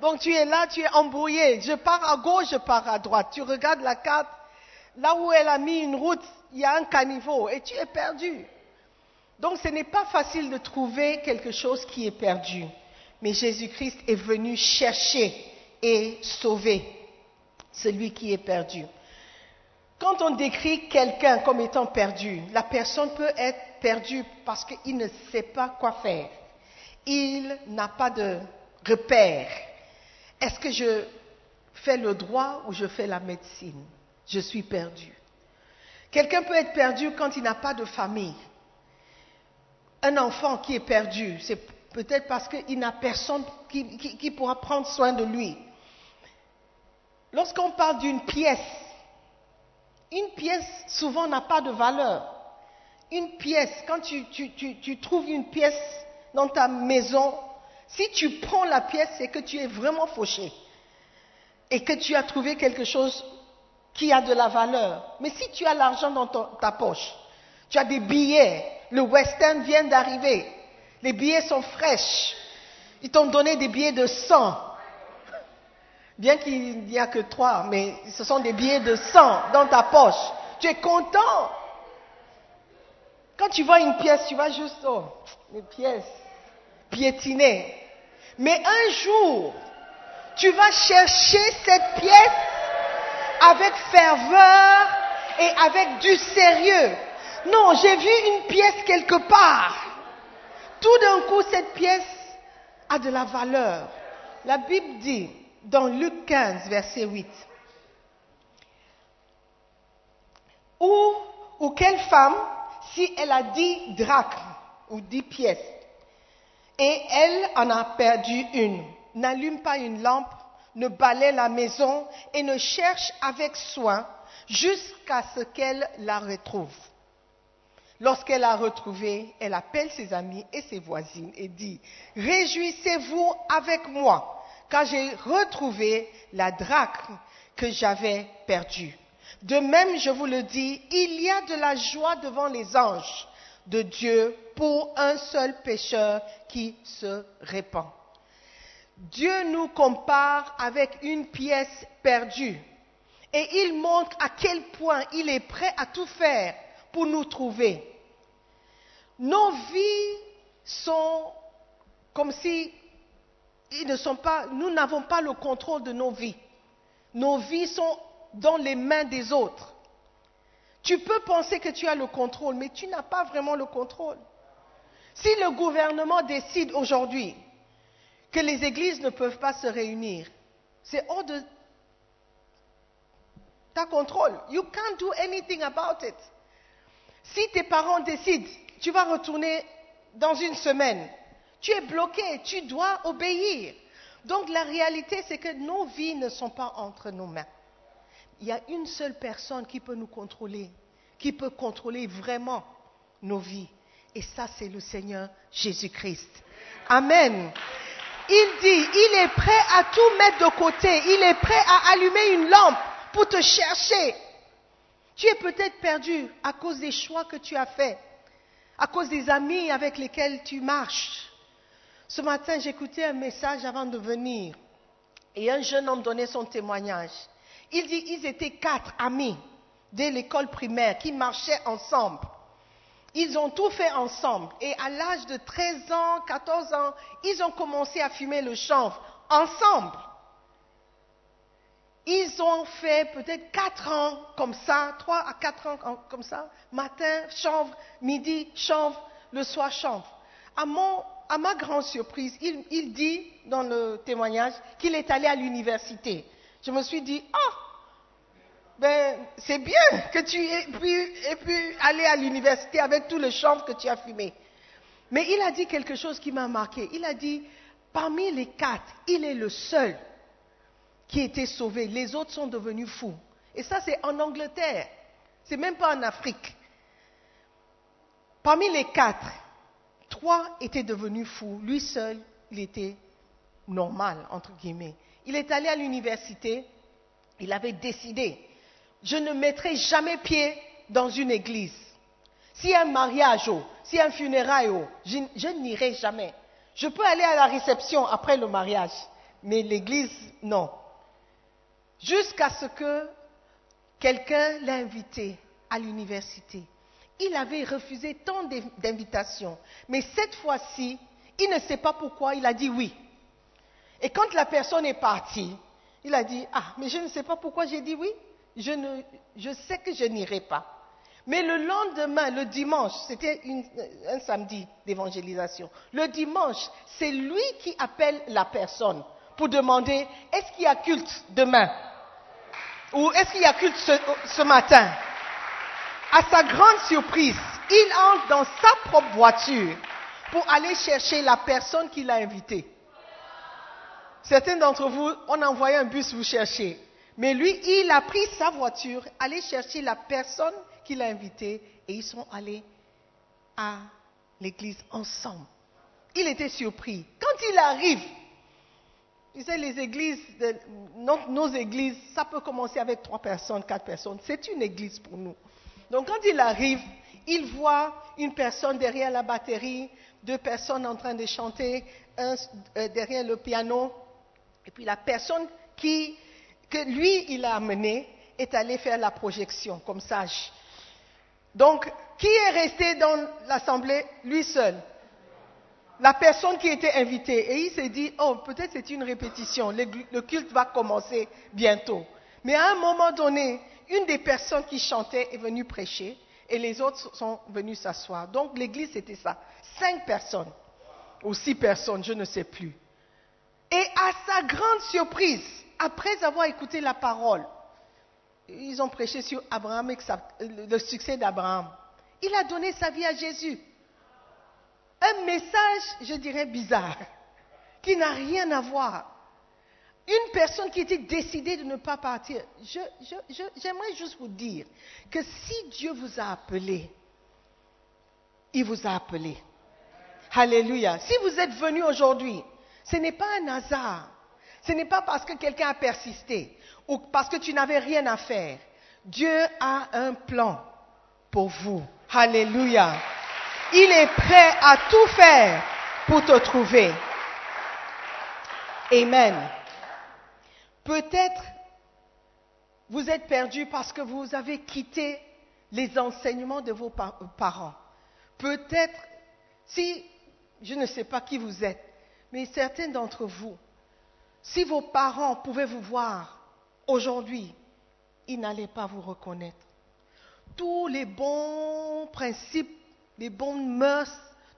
Donc 0.00 0.20
tu 0.20 0.32
es 0.32 0.44
là, 0.44 0.66
tu 0.66 0.80
es 0.80 0.88
embrouillé. 0.94 1.60
Je 1.60 1.72
pars 1.72 2.08
à 2.08 2.16
gauche, 2.16 2.50
je 2.50 2.56
pars 2.56 2.88
à 2.88 2.98
droite. 2.98 3.28
Tu 3.32 3.42
regardes 3.42 3.80
la 3.80 3.96
carte, 3.96 4.28
là 4.96 5.14
où 5.14 5.32
elle 5.32 5.48
a 5.48 5.58
mis 5.58 5.78
une 5.80 5.96
route, 5.96 6.22
il 6.52 6.60
y 6.60 6.64
a 6.64 6.76
un 6.76 6.84
caniveau 6.84 7.48
et 7.48 7.60
tu 7.60 7.74
es 7.74 7.86
perdu. 7.86 8.46
Donc 9.38 9.58
ce 9.62 9.68
n'est 9.68 9.84
pas 9.84 10.04
facile 10.06 10.50
de 10.50 10.58
trouver 10.58 11.20
quelque 11.24 11.52
chose 11.52 11.84
qui 11.86 12.06
est 12.06 12.18
perdu. 12.18 12.64
Mais 13.22 13.32
Jésus-Christ 13.32 13.98
est 14.06 14.14
venu 14.14 14.56
chercher 14.56 15.34
et 15.82 16.18
sauver 16.22 16.84
celui 17.72 18.12
qui 18.12 18.32
est 18.32 18.38
perdu. 18.38 18.84
Quand 19.98 20.22
on 20.22 20.30
décrit 20.30 20.88
quelqu'un 20.88 21.38
comme 21.38 21.60
étant 21.60 21.86
perdu, 21.86 22.42
la 22.52 22.62
personne 22.62 23.10
peut 23.14 23.30
être 23.36 23.58
perdue 23.80 24.24
parce 24.44 24.64
qu'il 24.64 24.96
ne 24.96 25.08
sait 25.30 25.42
pas 25.42 25.76
quoi 25.80 25.92
faire. 26.02 26.28
Il 27.10 27.58
n'a 27.68 27.88
pas 27.88 28.10
de 28.10 28.38
repère. 28.86 29.48
Est-ce 30.38 30.60
que 30.60 30.70
je 30.70 31.04
fais 31.72 31.96
le 31.96 32.14
droit 32.14 32.64
ou 32.68 32.72
je 32.72 32.86
fais 32.86 33.06
la 33.06 33.18
médecine? 33.18 33.82
Je 34.26 34.40
suis 34.40 34.62
perdu. 34.62 35.10
Quelqu'un 36.10 36.42
peut 36.42 36.54
être 36.54 36.74
perdu 36.74 37.12
quand 37.12 37.34
il 37.34 37.42
n'a 37.42 37.54
pas 37.54 37.72
de 37.72 37.86
famille. 37.86 38.36
Un 40.02 40.18
enfant 40.18 40.58
qui 40.58 40.74
est 40.74 40.80
perdu, 40.80 41.40
c'est 41.40 41.66
peut-être 41.92 42.28
parce 42.28 42.46
qu'il 42.46 42.78
n'a 42.78 42.92
personne 42.92 43.42
qui, 43.70 44.30
pourra 44.30 44.60
prendre 44.60 44.86
soin 44.86 45.14
de 45.14 45.24
lui. 45.24 45.56
Lorsqu'on 47.32 47.70
parle 47.70 48.00
d'une 48.00 48.20
pièce, 48.26 48.58
une 50.12 50.28
pièce 50.36 50.84
souvent 50.88 51.26
n'a 51.26 51.40
pas 51.40 51.62
de 51.62 51.70
valeur. 51.70 52.34
Une 53.10 53.38
pièce, 53.38 53.72
quand 53.86 54.00
tu 54.02 55.00
trouves 55.00 55.26
une 55.26 55.46
pièce 55.46 56.04
dans 56.34 56.48
ta 56.48 56.68
maison, 56.68 57.34
si 57.88 58.10
tu 58.10 58.30
prends 58.40 58.64
la 58.64 58.82
pièce, 58.82 59.08
c'est 59.18 59.28
que 59.28 59.38
tu 59.38 59.58
es 59.58 59.66
vraiment 59.66 60.06
fauché 60.06 60.52
et 61.70 61.82
que 61.84 61.94
tu 61.94 62.14
as 62.14 62.22
trouvé 62.22 62.56
quelque 62.56 62.84
chose 62.84 63.24
qui 63.94 64.12
a 64.12 64.20
de 64.20 64.32
la 64.32 64.48
valeur. 64.48 65.16
Mais 65.20 65.30
si 65.30 65.50
tu 65.50 65.66
as 65.66 65.74
l'argent 65.74 66.10
dans 66.10 66.26
ta 66.26 66.72
poche, 66.72 67.14
tu 67.68 67.78
as 67.78 67.84
des 67.84 68.00
billets, 68.00 68.64
le 68.90 69.02
western 69.02 69.62
vient 69.62 69.84
d'arriver, 69.84 70.46
les 71.02 71.12
billets 71.12 71.42
sont 71.42 71.62
fraîches, 71.62 72.34
ils 73.02 73.10
t'ont 73.10 73.26
donné 73.26 73.56
des 73.56 73.68
billets 73.68 73.92
de 73.92 74.06
100, 74.06 74.56
bien 76.18 76.36
qu'il 76.36 76.80
n'y 76.84 76.98
a 76.98 77.06
que 77.06 77.20
trois, 77.20 77.64
mais 77.64 77.94
ce 78.10 78.24
sont 78.24 78.40
des 78.40 78.52
billets 78.52 78.80
de 78.80 78.96
100 78.96 79.52
dans 79.52 79.66
ta 79.66 79.84
poche. 79.84 80.32
Tu 80.60 80.66
es 80.66 80.74
content. 80.74 81.50
Quand 83.36 83.48
tu 83.48 83.62
vois 83.62 83.78
une 83.80 83.96
pièce, 83.98 84.26
tu 84.26 84.34
vas 84.34 84.50
juste, 84.50 84.84
oh, 84.84 85.04
les 85.52 85.62
pièces, 85.62 86.04
piétiner. 86.90 87.74
Mais 88.38 88.62
un 88.64 88.90
jour, 88.90 89.54
tu 90.36 90.50
vas 90.50 90.70
chercher 90.70 91.52
cette 91.64 91.94
pièce 92.00 92.30
avec 93.40 93.74
ferveur 93.90 94.88
et 95.40 95.48
avec 95.66 95.98
du 96.00 96.16
sérieux. 96.16 96.96
Non, 97.46 97.74
j'ai 97.80 97.96
vu 97.96 98.10
une 98.28 98.42
pièce 98.46 98.84
quelque 98.86 99.28
part. 99.28 99.74
Tout 100.80 100.98
d'un 101.00 101.20
coup, 101.22 101.42
cette 101.50 101.72
pièce 101.74 102.02
a 102.88 102.98
de 102.98 103.10
la 103.10 103.24
valeur. 103.24 103.88
La 104.44 104.58
Bible 104.58 104.98
dit 104.98 105.30
dans 105.64 105.86
Luc 105.86 106.26
15, 106.26 106.68
verset 106.68 107.04
8, 107.04 107.26
ou, 110.80 111.14
ou 111.58 111.70
quelle 111.70 111.98
femme, 111.98 112.36
si 112.94 113.12
elle 113.18 113.32
a 113.32 113.42
dix 113.42 113.94
drachmes 113.96 114.57
ou 114.90 115.00
dix 115.00 115.22
pièces, 115.22 115.58
et 116.78 117.02
elle 117.10 117.50
en 117.56 117.70
a 117.70 117.84
perdu 117.96 118.44
une, 118.54 118.84
n'allume 119.14 119.60
pas 119.62 119.78
une 119.78 120.02
lampe, 120.02 120.32
ne 120.76 120.88
balaie 120.88 121.32
la 121.32 121.48
maison 121.48 122.06
et 122.32 122.42
ne 122.42 122.56
cherche 122.56 123.12
avec 123.20 123.56
soin 123.56 124.06
jusqu'à 124.46 125.24
ce 125.34 125.40
qu'elle 125.40 125.88
la 125.98 126.20
retrouve. 126.20 126.74
Lorsqu'elle 128.00 128.44
a 128.44 128.54
retrouvé, 128.54 129.34
elle 129.40 129.54
appelle 129.54 129.90
ses 129.90 130.12
amis 130.12 130.44
et 130.52 130.62
ses 130.62 130.78
voisines 130.78 131.32
et 131.36 131.48
dit, 131.48 131.80
Réjouissez-vous 132.14 133.34
avec 133.48 133.88
moi, 133.88 134.44
car 134.70 134.84
j'ai 134.84 135.10
retrouvé 135.14 136.08
la 136.32 136.52
drachme 136.52 137.18
que 137.56 137.70
j'avais 137.72 138.26
perdue. 138.46 138.96
De 139.42 139.58
même, 139.58 139.98
je 139.98 140.10
vous 140.10 140.26
le 140.26 140.44
dis, 140.44 140.80
il 140.92 141.20
y 141.20 141.28
a 141.28 141.42
de 141.42 141.54
la 141.54 141.74
joie 141.74 142.16
devant 142.16 142.46
les 142.46 142.76
anges 142.76 143.28
de 143.68 143.82
Dieu 143.82 144.36
pour 144.56 144.92
un 144.96 145.16
seul 145.16 145.62
pécheur 145.62 146.22
qui 146.48 146.74
se 146.84 147.24
répand. 147.40 147.86
Dieu 148.96 149.44
nous 149.52 149.68
compare 149.68 150.56
avec 150.58 150.98
une 151.02 151.26
pièce 151.26 151.86
perdue 152.02 152.58
et 153.32 153.48
il 153.64 153.74
montre 153.80 154.16
à 154.20 154.30
quel 154.30 154.62
point 154.70 155.02
il 155.12 155.28
est 155.28 155.46
prêt 155.46 155.72
à 155.76 155.86
tout 155.86 156.06
faire 156.06 156.54
pour 156.92 157.06
nous 157.06 157.24
trouver. 157.24 157.84
Nos 159.18 159.50
vies 159.52 160.16
sont 160.64 161.32
comme 162.12 162.32
si 162.32 162.72
ils 163.70 163.86
ne 163.86 163.96
sont 163.96 164.16
pas, 164.16 164.46
nous 164.46 164.70
n'avons 164.70 165.02
pas 165.02 165.20
le 165.20 165.32
contrôle 165.34 165.82
de 165.82 165.92
nos 165.92 166.10
vies. 166.10 166.36
Nos 167.14 167.38
vies 167.38 167.68
sont 167.68 167.98
dans 168.34 168.56
les 168.56 168.74
mains 168.74 169.04
des 169.04 169.32
autres. 169.32 169.72
Tu 170.82 170.98
peux 170.98 171.20
penser 171.20 171.60
que 171.60 171.68
tu 171.70 171.86
as 171.86 171.94
le 171.94 172.06
contrôle, 172.06 172.54
mais 172.54 172.70
tu 172.70 172.86
n'as 172.86 173.02
pas 173.02 173.24
vraiment 173.24 173.54
le 173.54 173.66
contrôle. 173.66 174.18
Si 175.14 175.28
le 175.40 175.50
gouvernement 175.50 176.22
décide 176.22 176.72
aujourd'hui 176.72 177.34
que 178.30 178.40
les 178.40 178.64
églises 178.64 179.00
ne 179.00 179.10
peuvent 179.10 179.38
pas 179.38 179.52
se 179.52 179.66
réunir, 179.66 180.28
c'est 180.82 181.04
hors 181.08 181.24
de 181.24 181.42
ta 183.74 183.86
contrôle. 183.86 184.38
You 184.50 184.62
can't 184.62 184.98
do 184.98 185.10
anything 185.18 185.62
about 185.62 186.04
it. 186.06 186.14
Si 187.22 187.48
tes 187.52 187.64
parents 187.64 188.00
décident, 188.00 188.48
tu 188.80 188.90
vas 188.90 189.04
retourner 189.04 189.64
dans 190.14 190.34
une 190.34 190.54
semaine, 190.54 191.08
tu 191.60 191.72
es 191.72 191.80
bloqué, 191.80 192.40
tu 192.44 192.62
dois 192.62 193.00
obéir. 193.04 193.74
Donc 194.24 194.48
la 194.48 194.62
réalité, 194.62 195.22
c'est 195.26 195.38
que 195.38 195.52
nos 195.52 195.84
vies 195.86 196.14
ne 196.14 196.28
sont 196.28 196.50
pas 196.50 196.72
entre 196.76 197.10
nos 197.10 197.26
mains. 197.26 197.46
Il 198.40 198.46
y 198.46 198.52
a 198.52 198.60
une 198.68 198.86
seule 198.86 199.18
personne 199.18 199.66
qui 199.66 199.80
peut 199.80 199.94
nous 199.94 200.06
contrôler, 200.06 200.70
qui 201.18 201.32
peut 201.32 201.50
contrôler 201.50 202.06
vraiment 202.06 202.64
nos 203.22 203.38
vies. 203.38 203.68
Et 204.14 204.22
ça, 204.22 204.46
c'est 204.58 204.68
le 204.68 204.80
Seigneur 204.80 205.28
Jésus-Christ. 205.50 206.30
Amen. 206.88 207.50
Il 208.28 208.48
dit, 208.60 208.88
il 208.92 209.18
est 209.24 209.28
prêt 209.28 209.60
à 209.72 209.84
tout 209.84 210.18
mettre 210.18 210.38
de 210.38 210.56
côté. 210.56 211.02
Il 211.06 211.22
est 211.22 211.40
prêt 211.40 211.62
à 211.66 211.92
allumer 211.92 212.34
une 212.34 212.48
lampe 212.48 212.78
pour 213.12 213.28
te 213.28 213.40
chercher. 213.40 214.14
Tu 215.16 215.26
es 215.26 215.34
peut-être 215.36 215.80
perdu 215.80 216.28
à 216.42 216.52
cause 216.52 216.78
des 216.78 216.92
choix 216.92 217.24
que 217.24 217.36
tu 217.36 217.56
as 217.56 217.66
faits, 217.66 217.98
à 218.78 218.86
cause 218.86 219.08
des 219.08 219.28
amis 219.28 219.70
avec 219.70 219.98
lesquels 219.98 220.42
tu 220.44 220.60
marches. 220.60 221.28
Ce 222.06 222.22
matin, 222.22 222.58
j'écoutais 222.60 223.04
un 223.04 223.14
message 223.14 223.64
avant 223.64 223.84
de 223.84 223.98
venir 223.98 224.54
et 225.34 225.50
un 225.50 225.60
jeune 225.60 225.88
homme 225.88 226.02
donnait 226.02 226.26
son 226.26 226.44
témoignage. 226.44 227.10
Il 227.72 227.86
dit, 227.86 228.04
ils 228.06 228.26
étaient 228.26 228.52
quatre 228.52 228.92
amis 228.98 229.36
dès 229.92 230.10
l'école 230.10 230.48
primaire 230.48 230.98
qui 230.98 231.12
marchaient 231.12 231.60
ensemble. 231.66 232.20
Ils 233.14 233.38
ont 233.38 233.50
tout 233.50 233.70
fait 233.70 233.90
ensemble. 233.92 234.52
Et 234.60 234.74
à 234.74 234.90
l'âge 234.90 235.26
de 235.26 235.36
13 235.36 235.92
ans, 235.92 236.20
14 236.26 236.72
ans, 236.72 236.94
ils 237.24 237.42
ont 237.42 237.50
commencé 237.50 238.00
à 238.00 238.10
fumer 238.10 238.42
le 238.42 238.54
chanvre 238.54 239.00
ensemble. 239.30 239.98
Ils 242.06 242.40
ont 242.40 242.64
fait 242.64 243.12
peut-être 243.12 243.50
4 243.50 243.92
ans 243.92 244.18
comme 244.36 244.54
ça, 244.54 244.94
3 244.98 245.16
à 245.28 245.34
4 245.34 245.66
ans 245.66 245.98
comme 246.08 246.22
ça. 246.22 246.48
Matin, 246.72 247.28
chanvre, 247.28 247.74
midi, 248.00 248.48
chanvre, 248.54 249.00
le 249.30 249.42
soir, 249.44 249.70
chanvre. 249.70 250.06
À, 250.56 250.64
ma 251.36 251.54
grande 251.54 251.84
surprise, 251.84 252.36
il 252.40 252.92
dit 252.94 253.26
dans 253.46 253.62
le 253.62 254.00
témoignage 254.06 254.54
qu'il 254.78 254.94
est 254.94 255.10
allé 255.10 255.26
à 255.26 255.34
l'université. 255.34 256.24
Je 256.62 256.70
me 256.70 256.82
suis 256.82 257.02
dit, 257.02 257.22
ah, 257.32 257.54
ben, 258.78 259.26
c'est 259.38 259.58
bien 259.58 260.00
que 260.12 260.20
tu 260.20 260.38
aies 260.38 261.36
pu, 261.36 261.76
aller 261.80 262.04
à 262.04 262.16
l'université 262.16 262.80
avec 262.80 263.08
tout 263.08 263.18
le 263.18 263.30
chanvre 263.30 263.64
que 263.64 263.72
tu 263.72 263.88
as 263.88 263.96
fumé. 263.96 264.32
Mais 265.10 265.26
il 265.28 265.40
a 265.42 265.50
dit 265.50 265.66
quelque 265.66 265.94
chose 265.94 266.20
qui 266.20 266.32
m'a 266.32 266.48
marqué. 266.48 266.88
Il 266.92 267.04
a 267.04 267.14
dit, 267.14 267.42
parmi 267.92 268.30
les 268.30 268.46
quatre, 268.46 268.92
il 269.06 269.24
est 269.24 269.34
le 269.34 269.48
seul 269.48 269.98
qui 271.06 271.20
été 271.20 271.46
sauvé. 271.46 271.86
Les 271.86 272.14
autres 272.14 272.30
sont 272.30 272.46
devenus 272.46 272.88
fous. 272.88 273.14
Et 273.54 273.62
ça, 273.62 273.80
c'est 273.80 273.98
en 274.04 274.18
Angleterre. 274.20 274.86
C'est 275.44 275.56
même 275.56 275.76
pas 275.76 275.96
en 275.96 276.02
Afrique. 276.02 276.54
Parmi 278.42 278.70
les 278.70 278.84
quatre, 278.84 279.26
trois 280.08 280.56
étaient 280.60 280.82
devenus 280.82 281.26
fous. 281.26 281.60
Lui 281.62 281.80
seul, 281.80 282.20
il 282.50 282.60
était 282.60 282.96
normal, 283.68 284.16
entre 284.30 284.52
guillemets. 284.60 284.94
Il 285.26 285.36
est 285.36 285.50
allé 285.50 285.68
à 285.68 285.76
l'université. 285.76 286.64
Il 287.40 287.52
avait 287.52 287.72
décidé, 287.72 288.38
je 289.02 289.16
ne 289.16 289.32
mettrai 289.32 289.76
jamais 289.76 290.16
pied 290.16 290.54
dans 290.88 291.08
une 291.08 291.30
église. 291.30 291.76
A 292.64 292.80
un 292.80 292.86
mariage, 292.86 293.48
a 293.48 294.04
un 294.04 294.10
funérail, 294.10 294.68
je, 295.06 295.18
je 295.36 295.48
n'irai 295.48 295.94
jamais. 295.94 296.34
Je 296.74 296.88
peux 296.88 297.04
aller 297.04 297.22
à 297.22 297.36
la 297.36 297.46
réception 297.46 298.06
après 298.06 298.36
le 298.36 298.48
mariage, 298.48 298.90
mais 299.42 299.62
l'église, 299.62 300.10
non. 300.42 300.70
Jusqu'à 302.00 302.50
ce 302.50 302.66
que 302.66 303.08
quelqu'un 304.00 304.58
l'ait 304.60 304.82
invité 304.82 305.36
à 305.70 305.78
l'université. 305.78 306.62
Il 307.20 307.34
avait 307.34 307.64
refusé 307.64 308.14
tant 308.14 308.44
d'invitations, 308.78 309.58
mais 309.88 310.02
cette 310.14 310.34
fois-ci, 310.36 310.98
il 311.38 311.50
ne 311.50 311.58
sait 311.60 311.76
pas 311.76 311.92
pourquoi, 311.92 312.34
il 312.34 312.46
a 312.46 312.52
dit 312.52 312.68
oui. 312.68 312.94
Et 314.00 314.10
quand 314.10 314.32
la 314.34 314.46
personne 314.46 314.86
est 314.86 314.94
partie, 315.00 315.56
il 316.04 316.14
a 316.14 316.24
dit, 316.24 316.46
ah, 316.52 316.74
mais 316.78 316.88
je 316.88 316.98
ne 316.98 317.08
sais 317.08 317.22
pas 317.22 317.36
pourquoi 317.36 317.66
j'ai 317.66 317.80
dit 317.80 317.94
oui. 317.94 318.10
Je, 318.56 318.72
ne, 318.72 319.54
sais 319.54 319.78
que 319.78 319.94
je 319.94 320.04
n'irai 320.04 320.40
pas. 320.40 320.66
Mais 321.26 321.42
le 321.42 321.66
lendemain, 321.66 322.30
le 322.30 322.46
dimanche, 322.46 322.92
c'était 323.06 323.40
un 324.08 324.18
samedi 324.20 324.66
d'évangélisation. 324.86 325.70
Le 325.92 326.08
dimanche, 326.08 326.68
c'est 326.98 327.10
lui 327.10 327.42
qui 327.60 327.76
appelle 327.78 328.20
la 328.28 328.46
personne 328.46 329.04
pour 329.36 329.48
demander 329.48 330.08
est-ce 330.32 330.52
qu'il 330.52 330.64
y 330.64 330.66
a 330.66 330.76
culte 330.76 331.24
demain? 331.30 331.70
Ou 332.94 333.12
est-ce 333.12 333.30
qu'il 333.32 333.42
y 333.42 333.44
a 333.44 333.52
culte 333.52 333.76
ce, 333.76 334.42
matin? 334.42 334.90
À 336.10 336.22
sa 336.30 336.42
grande 336.42 336.78
surprise, 336.88 337.36
il 337.70 337.92
entre 337.92 338.28
dans 338.28 338.44
sa 338.44 338.88
propre 338.88 339.14
voiture 339.14 339.76
pour 340.32 340.44
aller 340.50 340.74
chercher 340.74 341.20
la 341.22 341.36
personne 341.36 341.90
qui 341.90 342.02
l'a 342.02 342.14
invité. 342.14 342.66
Certains 344.28 344.56
d'entre 344.56 344.88
vous, 344.90 345.10
on 345.28 345.42
envoyé 345.42 345.76
un 345.76 345.84
bus 345.84 346.12
vous 346.12 346.22
chercher. 346.22 346.78
Mais 347.16 347.32
lui, 347.32 347.50
il 347.64 347.90
a 347.90 348.02
pris 348.02 348.24
sa 348.38 348.50
voiture, 348.50 349.02
allé 349.18 349.40
chercher 349.40 349.80
la 349.80 349.96
personne 349.96 350.52
qu'il 350.84 351.00
a 351.00 351.06
invitée 351.06 351.62
et 351.88 351.94
ils 351.94 352.02
sont 352.02 352.26
allés 352.30 352.62
à 353.56 353.78
l'église 354.38 354.76
ensemble. 354.90 355.46
Il 356.14 356.28
était 356.28 356.50
surpris. 356.50 357.06
Quand 357.18 357.46
il 357.50 357.58
arrive, 357.58 358.02
tu 359.34 359.42
sais, 359.42 359.56
les 359.56 359.78
églises, 359.80 360.20
nos 361.28 361.48
églises, 361.48 361.96
ça 362.14 362.26
peut 362.26 362.40
commencer 362.40 362.78
avec 362.78 363.02
trois 363.02 363.20
personnes, 363.20 363.64
quatre 363.64 363.86
personnes. 363.86 364.18
C'est 364.24 364.46
une 364.48 364.60
église 364.60 364.98
pour 364.98 365.16
nous. 365.16 365.34
Donc 365.90 366.06
quand 366.06 366.20
il 366.28 366.38
arrive, 366.38 366.80
il 367.26 367.46
voit 367.46 367.94
une 368.18 368.34
personne 368.34 368.76
derrière 368.76 369.10
la 369.10 369.22
batterie, 369.22 369.88
deux 370.22 370.38
personnes 370.38 370.86
en 370.86 370.96
train 370.96 371.14
de 371.14 371.24
chanter, 371.24 371.84
un 372.18 372.34
euh, 372.76 372.88
derrière 372.88 373.24
le 373.24 373.36
piano, 373.36 373.92
et 374.68 374.70
puis 374.70 374.84
la 374.84 374.96
personne 374.96 375.48
que 375.78 376.84
lui, 376.84 377.24
il 377.32 377.42
a 377.46 377.54
amené 377.54 378.06
est 378.36 378.52
allé 378.52 378.76
faire 378.76 378.98
la 378.98 379.10
projection 379.10 379.78
comme 379.78 379.98
sage. 379.98 380.52
Donc, 381.54 381.90
qui 382.18 382.26
est 382.26 382.50
resté 382.50 382.96
dans 382.96 383.16
l'assemblée? 383.46 384.04
Lui 384.24 384.44
seul. 384.44 384.74
La 386.00 386.12
personne 386.12 386.58
qui 386.58 386.68
était 386.68 386.92
invitée. 386.92 387.50
Et 387.50 387.60
il 387.60 387.70
s'est 387.70 387.88
dit, 387.88 388.12
oh, 388.18 388.36
peut-être 388.44 388.72
c'est 388.74 388.90
une 388.90 389.04
répétition, 389.04 389.70
le, 389.70 389.86
le 390.12 390.20
culte 390.20 390.52
va 390.52 390.66
commencer 390.66 391.26
bientôt. 391.54 392.04
Mais 392.44 392.54
à 392.54 392.72
un 392.72 392.74
moment 392.74 393.12
donné, 393.12 393.62
une 393.88 394.04
des 394.04 394.18
personnes 394.18 394.66
qui 394.66 394.78
chantait 394.78 395.30
est 395.32 395.38
venue 395.38 395.64
prêcher 395.64 396.18
et 396.46 396.58
les 396.58 396.78
autres 396.82 397.16
sont 397.16 397.40
venus 397.48 397.80
s'asseoir. 397.80 398.28
Donc 398.28 398.58
l'église, 398.58 398.92
c'était 398.92 399.16
ça. 399.16 399.40
Cinq 399.78 400.04
personnes. 400.04 400.52
Ou 401.24 401.32
six 401.32 401.54
personnes, 401.54 402.04
je 402.04 402.12
ne 402.12 402.26
sais 402.26 402.44
plus. 402.44 402.76
Et 403.70 403.84
à 403.96 404.10
sa 404.26 404.42
grande 404.42 404.80
surprise, 404.90 405.44
après 405.78 406.22
avoir 406.24 406.46
écouté 406.46 406.80
la 406.80 406.94
parole, 406.94 407.44
ils 408.48 408.80
ont 408.80 408.88
prêché 408.88 409.20
sur 409.22 409.42
Abraham 409.50 409.90
et 409.90 409.96
le 410.48 410.78
succès 410.78 411.16
d'Abraham. 411.16 411.68
Il 412.22 412.34
a 412.34 412.44
donné 412.44 412.72
sa 412.72 412.90
vie 412.90 413.04
à 413.04 413.14
Jésus. 413.14 413.60
Un 415.00 415.24
message, 415.24 415.82
je 416.02 416.14
dirais, 416.14 416.46
bizarre, 416.46 416.96
qui 417.82 417.96
n'a 417.96 418.10
rien 418.10 418.50
à 418.50 418.60
voir. 418.60 419.14
Une 420.08 420.32
personne 420.32 420.70
qui 420.70 420.80
était 420.80 420.98
décidée 420.98 421.58
de 421.58 421.64
ne 421.64 421.76
pas 421.76 421.98
partir. 421.98 422.40
Je- 422.62 422.80
je- 423.02 423.34
je- 423.34 423.60
J'aimerais 423.60 423.94
juste 423.94 424.16
vous 424.18 424.28
dire 424.28 424.64
que 425.10 425.22
si 425.22 425.68
Dieu 425.70 425.92
vous 425.92 426.18
a 426.18 426.32
appelé, 426.32 426.90
il 428.54 428.64
vous 428.64 428.86
a 428.86 428.94
appelé. 428.94 429.36
Alléluia. 430.32 430.98
Si 431.00 431.12
vous 431.22 431.38
êtes 431.38 431.52
venu 431.52 431.82
aujourd'hui, 431.82 432.42
ce 432.90 432.96
n'est 432.96 433.12
pas 433.12 433.26
un 433.42 433.48
hasard. 433.48 434.08
Ce 434.62 434.72
n'est 434.72 434.84
pas 434.86 435.02
parce 435.02 435.24
que 435.24 435.34
quelqu'un 435.34 435.68
a 435.68 435.74
persisté 435.74 436.58
ou 436.86 436.98
parce 436.98 437.28
que 437.28 437.36
tu 437.36 437.52
n'avais 437.54 437.78
rien 437.78 438.06
à 438.06 438.16
faire. 438.16 438.58
Dieu 439.04 439.46
a 439.60 439.88
un 439.92 440.14
plan 440.14 440.62
pour 441.30 441.48
vous. 441.48 441.82
Alléluia. 442.12 442.94
Il 443.72 443.90
est 443.90 444.08
prêt 444.08 444.54
à 444.60 444.76
tout 444.90 445.06
faire 445.08 445.62
pour 446.06 446.24
te 446.24 446.38
trouver. 446.38 446.92
Amen. 448.90 449.34
Peut-être 450.84 451.42
vous 452.90 453.08
êtes 453.10 453.26
perdu 453.26 453.66
parce 453.66 453.92
que 453.92 454.00
vous 454.00 454.34
avez 454.34 454.60
quitté 454.60 455.20
les 455.72 455.98
enseignements 455.98 456.62
de 456.62 456.72
vos 456.72 456.88
pa- 456.88 457.18
parents. 457.36 457.74
Peut-être, 458.38 458.98
si, 459.66 460.04
je 460.62 460.74
ne 460.74 460.86
sais 460.86 461.04
pas 461.04 461.20
qui 461.20 461.36
vous 461.36 461.62
êtes, 461.62 461.84
mais 462.32 462.46
certains 462.46 462.88
d'entre 462.88 463.26
vous, 463.26 463.56
si 464.42 464.64
vos 464.64 464.82
parents 464.82 465.36
pouvaient 465.36 465.66
vous 465.66 465.80
voir 465.80 466.38
aujourd'hui, 466.86 467.54
ils 468.26 468.38
n'allaient 468.38 468.66
pas 468.66 468.86
vous 468.86 469.00
reconnaître. 469.00 469.66
Tous 470.56 470.88
les 470.88 471.04
bons 471.04 472.08
principes, 472.12 472.70
les 473.18 473.30
bonnes 473.30 473.76
mœurs, 473.76 474.12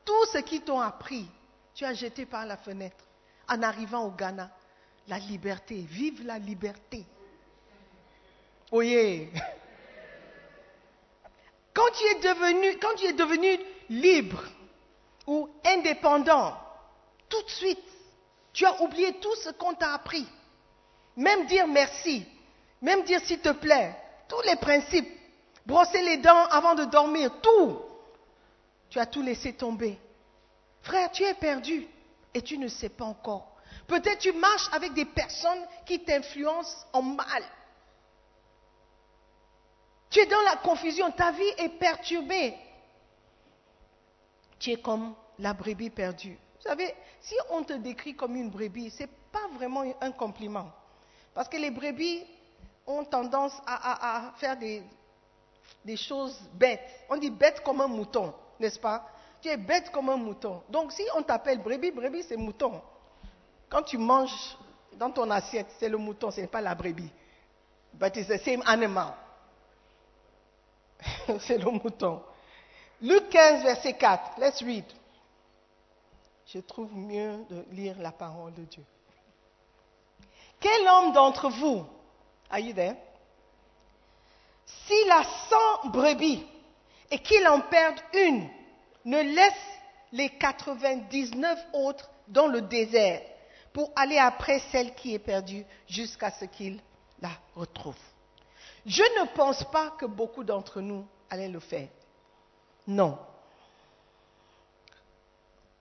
tout 0.04 0.26
ce 0.32 0.38
qu'ils 0.38 0.62
t'ont 0.62 0.80
appris, 0.80 1.26
tu 1.74 1.84
as 1.84 1.94
jeté 1.94 2.26
par 2.26 2.46
la 2.46 2.56
fenêtre 2.56 3.04
en 3.48 3.62
arrivant 3.62 4.04
au 4.04 4.10
Ghana. 4.10 4.50
La 5.08 5.18
liberté, 5.18 5.76
vive 5.88 6.24
la 6.24 6.38
liberté. 6.38 7.04
Oyez. 8.70 9.30
Quand 11.74 11.90
tu 11.92 12.04
es 12.04 12.20
devenu, 12.20 12.78
quand 12.78 12.94
tu 12.96 13.06
es 13.06 13.12
devenu 13.12 13.58
libre 13.88 14.42
ou 15.26 15.48
indépendant, 15.64 16.56
tout 17.30 17.42
de 17.42 17.50
suite, 17.50 17.82
tu 18.52 18.66
as 18.66 18.82
oublié 18.82 19.14
tout 19.20 19.34
ce 19.36 19.50
qu'on 19.50 19.72
t'a 19.72 19.94
appris. 19.94 20.26
Même 21.16 21.46
dire 21.46 21.66
merci, 21.66 22.26
même 22.82 23.04
dire 23.04 23.20
s'il 23.24 23.40
te 23.40 23.52
plaît, 23.52 23.96
tous 24.28 24.42
les 24.42 24.56
principes, 24.56 25.08
brosser 25.64 26.02
les 26.02 26.18
dents 26.18 26.46
avant 26.46 26.74
de 26.74 26.84
dormir, 26.84 27.30
tout. 27.40 27.80
Tu 28.90 28.98
as 28.98 29.06
tout 29.06 29.22
laissé 29.22 29.52
tomber. 29.54 29.98
Frère, 30.82 31.10
tu 31.12 31.22
es 31.22 31.34
perdu 31.34 31.86
et 32.34 32.42
tu 32.42 32.58
ne 32.58 32.68
sais 32.68 32.88
pas 32.88 33.04
encore. 33.04 33.56
Peut-être 33.86 34.18
tu 34.18 34.32
marches 34.32 34.68
avec 34.72 34.92
des 34.94 35.04
personnes 35.04 35.66
qui 35.86 36.02
t'influencent 36.02 36.86
en 36.92 37.02
mal. 37.02 37.44
Tu 40.10 40.18
es 40.18 40.26
dans 40.26 40.42
la 40.42 40.56
confusion, 40.56 41.10
ta 41.12 41.30
vie 41.30 41.54
est 41.58 41.78
perturbée. 41.78 42.56
Tu 44.58 44.72
es 44.72 44.80
comme 44.80 45.14
la 45.38 45.54
brebis 45.54 45.90
perdue. 45.90 46.36
Vous 46.60 46.68
savez, 46.68 46.94
si 47.22 47.34
on 47.50 47.62
te 47.62 47.72
décrit 47.72 48.14
comme 48.14 48.36
une 48.36 48.50
brebis, 48.50 48.90
ce 48.90 49.04
n'est 49.04 49.08
pas 49.32 49.48
vraiment 49.56 49.82
un 50.00 50.12
compliment. 50.12 50.70
Parce 51.32 51.48
que 51.48 51.56
les 51.56 51.70
brebis 51.70 52.22
ont 52.86 53.04
tendance 53.04 53.54
à, 53.66 54.32
faire 54.36 54.58
des, 54.58 54.82
des 55.84 55.96
choses 55.96 56.38
bêtes. 56.52 56.84
On 57.08 57.16
dit 57.16 57.30
bête 57.30 57.62
comme 57.62 57.80
un 57.80 57.86
mouton, 57.86 58.34
n'est-ce 58.58 58.78
pas? 58.78 59.06
Tu 59.40 59.48
es 59.48 59.56
bête 59.56 59.90
comme 59.90 60.10
un 60.10 60.16
mouton. 60.16 60.62
Donc 60.68 60.92
si 60.92 61.02
on 61.16 61.22
t'appelle 61.22 61.62
brebis, 61.62 61.92
brebis 61.92 62.24
c'est 62.24 62.36
mouton. 62.36 62.82
Quand 63.70 63.82
tu 63.82 63.96
manges 63.96 64.58
dans 64.94 65.10
ton 65.10 65.30
assiette, 65.30 65.68
c'est 65.78 65.88
le 65.88 65.96
mouton, 65.96 66.30
ce 66.30 66.42
n'est 66.42 66.46
pas 66.46 66.60
la 66.60 66.74
brebis. 66.74 67.10
But 67.94 68.16
it's 68.16 68.28
the 68.28 68.38
same 68.38 68.62
animal. 68.66 69.14
c'est 71.40 71.56
le 71.56 71.70
mouton. 71.70 72.22
Luc 73.00 73.30
15, 73.30 73.62
verset 73.62 73.94
4. 73.94 74.38
Let's 74.38 74.62
read. 74.62 74.84
Je 76.52 76.58
trouve 76.58 76.92
mieux 76.96 77.44
de 77.48 77.64
lire 77.70 77.96
la 78.00 78.10
parole 78.10 78.52
de 78.54 78.64
Dieu. 78.64 78.84
Quel 80.58 80.88
homme 80.88 81.12
d'entre 81.12 81.48
vous, 81.48 81.86
are? 82.50 82.94
S'il 84.66 85.10
a 85.10 85.22
100 85.82 85.90
brebis 85.90 86.44
et 87.10 87.20
qu'il 87.20 87.46
en 87.46 87.60
perde 87.60 88.00
une, 88.14 88.48
ne 89.04 89.20
laisse 89.20 89.52
les 90.12 90.28
99 90.28 91.58
autres 91.72 92.10
dans 92.26 92.48
le 92.48 92.62
désert 92.62 93.22
pour 93.72 93.92
aller 93.94 94.18
après 94.18 94.58
celle 94.72 94.94
qui 94.96 95.14
est 95.14 95.20
perdue 95.20 95.64
jusqu'à 95.86 96.32
ce 96.32 96.46
qu'il 96.46 96.80
la 97.20 97.30
retrouve. 97.54 97.96
Je 98.86 99.02
ne 99.02 99.36
pense 99.36 99.62
pas 99.70 99.90
que 99.90 100.06
beaucoup 100.06 100.42
d'entre 100.42 100.80
nous 100.80 101.06
allaient 101.30 101.48
le 101.48 101.60
faire. 101.60 101.88
Non. 102.88 103.18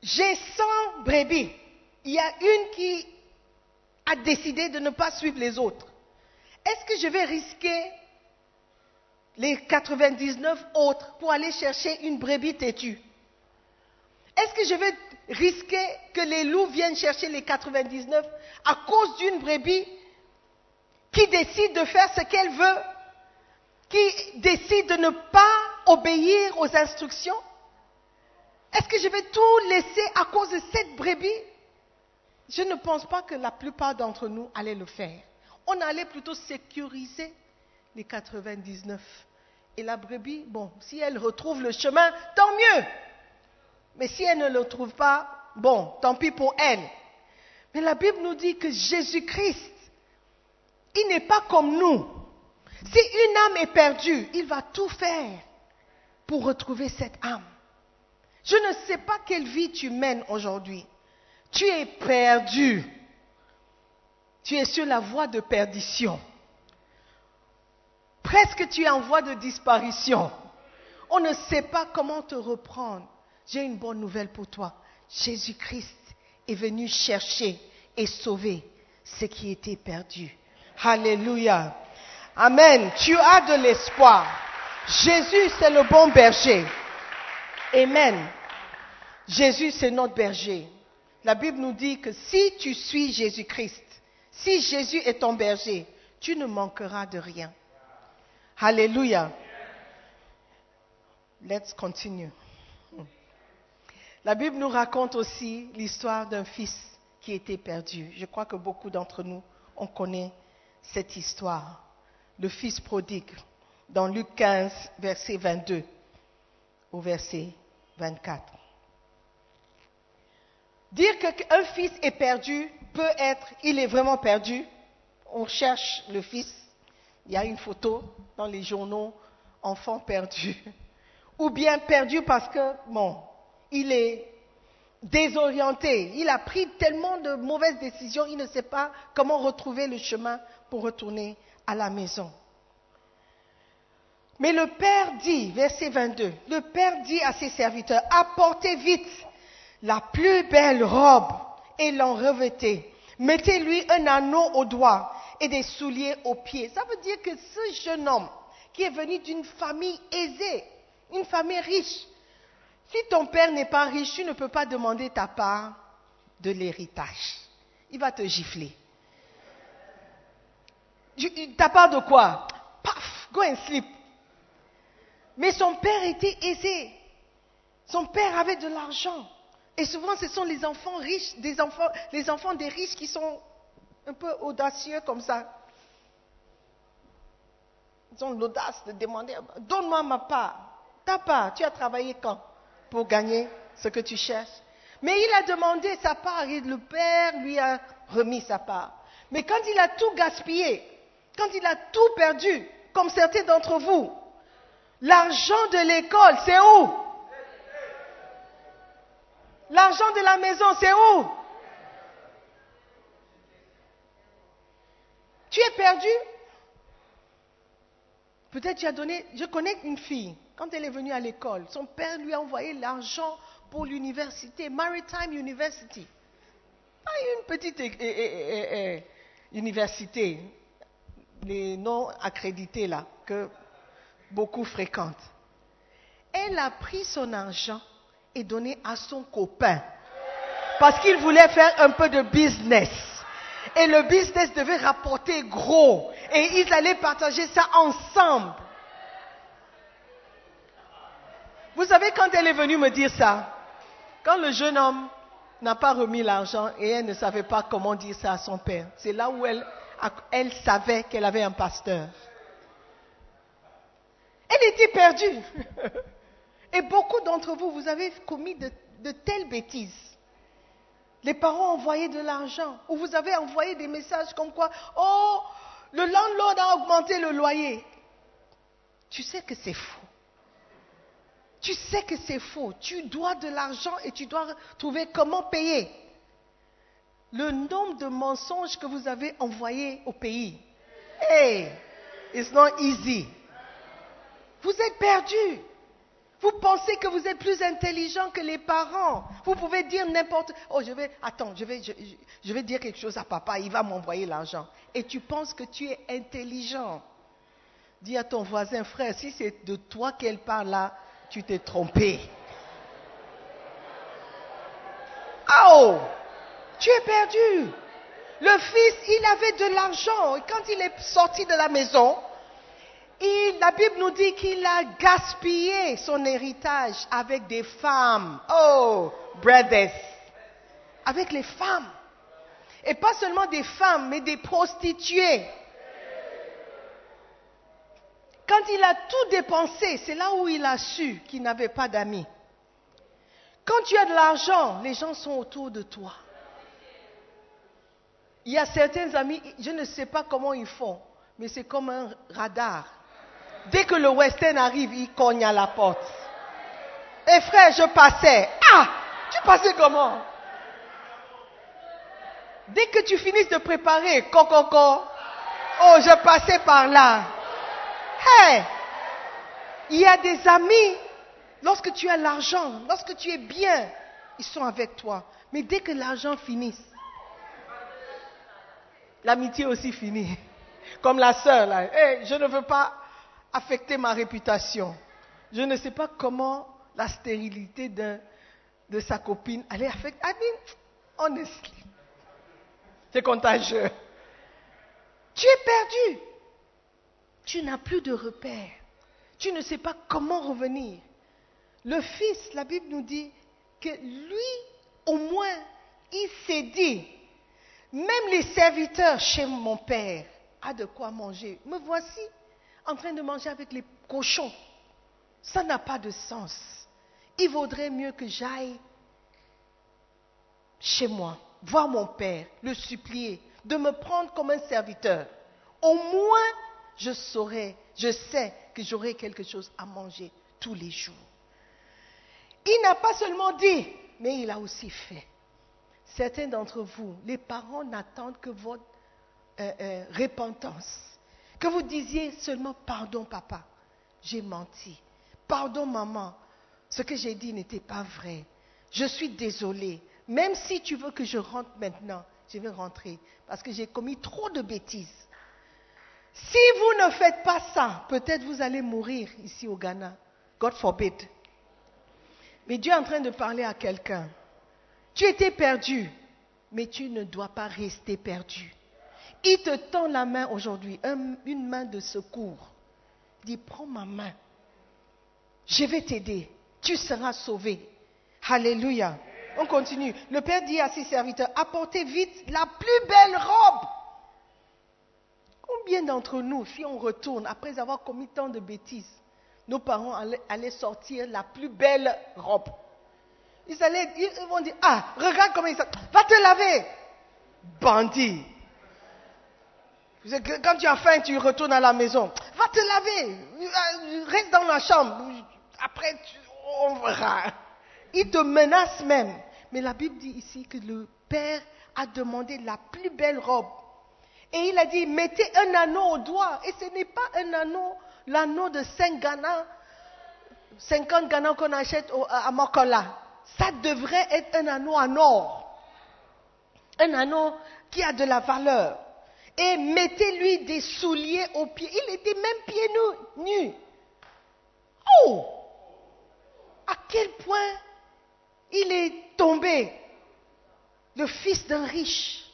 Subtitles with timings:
[0.01, 1.51] J'ai 100 brebis.
[2.05, 3.05] Il y a une qui
[4.05, 5.85] a décidé de ne pas suivre les autres.
[6.65, 7.91] Est-ce que je vais risquer
[9.37, 12.99] les 99 autres pour aller chercher une brebis têtue?
[14.37, 14.93] Est-ce que je vais
[15.29, 18.25] risquer que les loups viennent chercher les 99
[18.65, 19.85] à cause d'une brebis
[21.11, 22.77] qui décide de faire ce qu'elle veut,
[23.89, 25.57] qui décide de ne pas
[25.87, 27.35] obéir aux instructions?
[28.73, 31.27] Est-ce que je vais tout laisser à cause de cette brebis?
[32.49, 35.19] Je ne pense pas que la plupart d'entre nous allaient le faire.
[35.67, 37.33] On allait plutôt sécuriser
[37.95, 39.01] les 99.
[39.77, 42.83] Et la brebis, bon, si elle retrouve le chemin, tant mieux.
[43.95, 46.81] Mais si elle ne le trouve pas, bon, tant pis pour elle.
[47.73, 49.73] Mais la Bible nous dit que Jésus-Christ,
[50.95, 52.07] il n'est pas comme nous.
[52.85, 55.39] Si une âme est perdue, il va tout faire
[56.25, 57.43] pour retrouver cette âme.
[58.43, 60.85] Je ne sais pas quelle vie tu mènes aujourd'hui.
[61.51, 62.83] Tu es perdu.
[64.43, 66.19] Tu es sur la voie de perdition.
[68.23, 70.31] Presque tu es en voie de disparition.
[71.09, 73.07] On ne sait pas comment te reprendre.
[73.47, 74.73] J'ai une bonne nouvelle pour toi.
[75.09, 75.97] Jésus-Christ
[76.47, 77.59] est venu chercher
[77.97, 78.63] et sauver
[79.03, 80.35] ce qui était perdu.
[80.83, 81.75] Alléluia.
[82.35, 82.91] Amen.
[82.97, 84.25] Tu as de l'espoir.
[84.87, 86.65] Jésus, c'est le bon berger.
[87.73, 88.27] Amen.
[89.27, 90.67] Jésus, c'est notre berger.
[91.23, 93.83] La Bible nous dit que si tu suis Jésus-Christ,
[94.31, 95.85] si Jésus est ton berger,
[96.19, 97.53] tu ne manqueras de rien.
[98.57, 99.31] Alléluia.
[101.41, 102.31] Let's continue.
[104.25, 106.75] La Bible nous raconte aussi l'histoire d'un fils
[107.21, 108.11] qui était perdu.
[108.17, 109.43] Je crois que beaucoup d'entre nous,
[109.77, 110.31] on connaît
[110.81, 111.83] cette histoire.
[112.39, 113.31] Le fils prodigue,
[113.89, 115.83] dans Luc 15, verset 22
[116.91, 117.53] au verset
[117.99, 118.41] 24.
[120.91, 124.65] Dire qu'un fils est perdu peut être, il est vraiment perdu.
[125.31, 126.51] On cherche le fils.
[127.27, 128.03] Il y a une photo
[128.37, 129.13] dans les journaux,
[129.61, 130.55] enfant perdu.
[131.37, 133.17] Ou bien perdu parce que, bon,
[133.71, 134.25] il est
[135.03, 136.11] désorienté.
[136.15, 140.39] Il a pris tellement de mauvaises décisions, il ne sait pas comment retrouver le chemin
[140.69, 142.31] pour retourner à la maison.
[144.39, 149.09] Mais le Père dit, verset 22, le Père dit à ses serviteurs, apportez vite
[149.83, 151.31] la plus belle robe
[151.77, 152.89] et l'en revêtez.
[153.19, 156.69] Mettez-lui un anneau au doigt et des souliers aux pieds.
[156.73, 158.29] Ça veut dire que ce jeune homme
[158.71, 160.63] qui est venu d'une famille aisée,
[161.13, 162.05] une famille riche,
[162.87, 165.73] si ton père n'est pas riche, tu ne peux pas demander ta part
[166.39, 167.39] de l'héritage.
[167.91, 168.71] Il va te gifler.
[171.57, 172.47] Ta part de quoi?
[172.81, 173.85] Paf, go and sleep.
[175.39, 176.91] Mais son père était aisé.
[177.87, 179.25] Son père avait de l'argent.
[179.77, 183.39] Et souvent, ce sont les enfants riches, des enfants, les enfants des riches qui sont
[184.05, 185.49] un peu audacieux comme ça.
[188.11, 190.59] Ils ont l'audace de demander, donne-moi ma part.
[191.05, 192.41] Ta part, tu as travaillé quand
[192.89, 193.47] pour gagner
[193.77, 194.49] ce que tu cherches?
[195.01, 198.91] Mais il a demandé sa part et le père lui a remis sa part.
[199.31, 200.83] Mais quand il a tout gaspillé,
[201.37, 204.18] quand il a tout perdu, comme certains d'entre vous,
[205.01, 206.93] l'argent de l'école, c'est où?
[209.71, 211.25] L'argent de la maison, c'est où?
[215.51, 216.07] Tu es perdu?
[218.51, 219.25] Peut-être tu as donné.
[219.35, 222.73] Je connais une fille, quand elle est venue à l'école, son père lui a envoyé
[222.73, 223.37] l'argent
[223.69, 226.07] pour l'université, Maritime University.
[227.05, 229.03] Pas une petite eh, eh,
[229.53, 230.39] eh, université,
[231.43, 233.49] les non accrédités là, que
[234.31, 235.15] beaucoup fréquentent.
[236.33, 237.81] Elle a pris son argent
[238.35, 239.81] et donné à son copain
[240.79, 242.89] parce qu'il voulait faire un peu de business.
[243.75, 246.11] Et le business devait rapporter gros.
[246.31, 248.53] Et ils allaient partager ça ensemble.
[251.75, 253.53] Vous savez, quand elle est venue me dire ça,
[254.23, 255.07] quand le jeune homme
[255.61, 258.87] n'a pas remis l'argent et elle ne savait pas comment dire ça à son père,
[258.97, 259.65] c'est là où elle,
[260.31, 262.07] elle savait qu'elle avait un pasteur.
[264.49, 265.39] Elle était perdue.
[266.73, 269.93] Et beaucoup d'entre vous, vous avez commis de, telles bêtises.
[271.23, 275.41] Les parents envoyaient de l'argent, ou vous avez envoyé des messages comme quoi, oh,
[275.91, 277.83] le landlord a augmenté le loyer.
[279.09, 280.01] Tu sais que c'est faux.
[281.61, 282.73] Tu sais que c'est faux.
[282.79, 285.91] Tu dois de l'argent et tu dois trouver comment payer.
[287.33, 290.57] Le nombre de mensonges que vous avez envoyés au pays.
[291.29, 291.71] Hey,
[292.33, 293.27] it's not easy.
[294.61, 295.61] Vous êtes perdus.
[296.41, 299.25] Vous pensez que vous êtes plus intelligent que les parents.
[299.43, 300.53] Vous pouvez dire n'importe.
[300.69, 301.11] Oh, je vais.
[301.21, 301.91] Attends, je vais, je,
[302.43, 303.59] je vais dire quelque chose à papa.
[303.59, 304.65] Il va m'envoyer l'argent.
[304.93, 307.01] Et tu penses que tu es intelligent.
[308.01, 310.93] Dis à ton voisin, frère, si c'est de toi qu'elle parle là,
[311.29, 312.19] tu t'es trompé.
[315.65, 315.97] Oh,
[316.79, 317.71] tu es perdu.
[318.41, 320.35] Le fils, il avait de l'argent.
[320.37, 322.17] Et quand il est sorti de la maison,
[323.59, 328.39] la Bible nous dit qu'il a gaspillé son héritage avec des femmes.
[328.53, 329.91] Oh, brothers.
[331.05, 331.89] Avec les femmes.
[332.83, 335.45] Et pas seulement des femmes, mais des prostituées.
[338.47, 342.25] Quand il a tout dépensé, c'est là où il a su qu'il n'avait pas d'amis.
[343.65, 346.13] Quand tu as de l'argent, les gens sont autour de toi.
[348.45, 350.99] Il y a certains amis, je ne sais pas comment ils font,
[351.37, 352.98] mais c'est comme un radar.
[353.67, 356.01] Dès que le western arrive, il cogne à la porte.
[357.27, 358.49] Et frère, je passais.
[358.71, 358.87] Ah,
[359.31, 360.21] tu passais comment?
[362.69, 367.23] Dès que tu finisses de préparer, coco, oh, je passais par là.
[368.25, 368.63] Hey,
[369.91, 370.95] il y a des amis,
[371.63, 373.89] lorsque tu as l'argent, lorsque tu es bien,
[374.37, 375.23] ils sont avec toi.
[375.51, 376.75] Mais dès que l'argent finit,
[379.23, 380.37] l'amitié aussi finit.
[381.01, 381.83] Comme la sœur, là.
[381.93, 382.93] Hey, je ne veux pas
[383.53, 384.95] affecter ma réputation.
[385.51, 388.17] Je ne sais pas comment la stérilité de,
[388.89, 390.19] de sa copine allait affecter.
[390.23, 390.75] I mean,
[391.17, 391.83] honestly,
[393.11, 393.89] c'est contagieux.
[395.33, 396.19] Tu es perdu.
[397.45, 398.71] Tu n'as plus de repères.
[399.37, 400.99] Tu ne sais pas comment revenir.
[401.85, 403.31] Le fils, la Bible nous dit
[403.79, 404.49] que lui,
[405.05, 405.55] au moins,
[406.11, 407.07] il s'est dit,
[407.93, 410.25] même les serviteurs chez mon père
[410.61, 411.57] a de quoi manger.
[411.65, 412.19] Me voici
[412.85, 414.51] en train de manger avec les cochons.
[415.41, 416.55] Ça n'a pas de sens.
[417.37, 418.79] Il vaudrait mieux que j'aille
[420.79, 425.27] chez moi, voir mon père, le supplier de me prendre comme un serviteur.
[425.81, 426.47] Au moins,
[426.97, 431.15] je saurais, je sais que j'aurai quelque chose à manger tous les jours.
[432.65, 433.87] Il n'a pas seulement dit,
[434.19, 435.25] mais il a aussi fait.
[436.05, 438.83] Certains d'entre vous, les parents n'attendent que votre
[439.59, 441.18] euh, euh, repentance.
[441.59, 443.63] Que vous disiez seulement pardon, papa.
[444.21, 444.99] j'ai menti.
[445.47, 446.35] Pardon, maman.
[446.89, 448.45] Ce que j'ai dit n'était pas vrai.
[448.91, 450.01] Je suis désolée.
[450.27, 453.19] Même si tu veux que je rentre maintenant, je vais rentrer.
[453.47, 455.27] Parce que j'ai commis trop de bêtises.
[456.33, 460.15] Si vous ne faites pas ça, peut-être vous allez mourir ici au Ghana.
[460.59, 461.13] God forbid.
[462.67, 464.29] Mais Dieu est en train de parler à quelqu'un.
[465.13, 466.09] Tu étais perdu,
[466.71, 468.71] mais tu ne dois pas rester perdu.
[469.43, 472.67] Il te tend la main aujourd'hui, un- une main de secours.
[473.43, 474.31] Dit, prends ma main.
[475.65, 476.49] Je vais t'aider.
[476.81, 477.87] Tu seras sauvé.
[478.49, 479.17] Alléluia.
[479.57, 480.13] On continue.
[480.31, 483.87] Le Père dit à ses serviteurs, apportez vite la plus belle robe.
[485.61, 489.09] Combien d'entre nous, si on retourne après avoir commis tant de bêtises,
[489.67, 490.15] nos parents
[490.49, 492.69] allaient, sortir la plus belle robe?
[493.67, 495.83] Ils, allaient, ils vont dire, ah, regarde comment il s'est...
[496.11, 496.85] Va te laver.
[497.79, 498.43] Bandit.
[500.63, 502.31] Quand tu as faim, tu retournes à la maison.
[502.57, 503.37] Va te laver.
[503.61, 505.17] Euh, Reste dans la chambre.
[505.81, 506.13] Après,
[506.81, 507.43] on verra.
[508.13, 509.33] Il te menace même.
[509.71, 511.61] Mais la Bible dit ici que le Père
[511.95, 513.67] a demandé la plus belle robe.
[514.51, 516.59] Et il a dit, mettez un anneau au doigt.
[516.65, 517.93] Et ce n'est pas un anneau,
[518.27, 519.65] l'anneau de 5 Ghana,
[520.77, 523.05] 50 Ghana qu'on achète à Mokola.
[523.57, 525.79] Ça devrait être un anneau en or.
[526.99, 527.53] Un anneau
[527.89, 528.97] qui a de la valeur.
[529.61, 531.89] Et mettez-lui des souliers aux pieds.
[531.91, 532.89] Il était même pieds
[533.43, 533.73] nus.
[535.25, 535.45] Oh
[536.87, 537.73] À quel point
[538.71, 539.91] il est tombé.
[541.17, 542.45] Le fils d'un riche.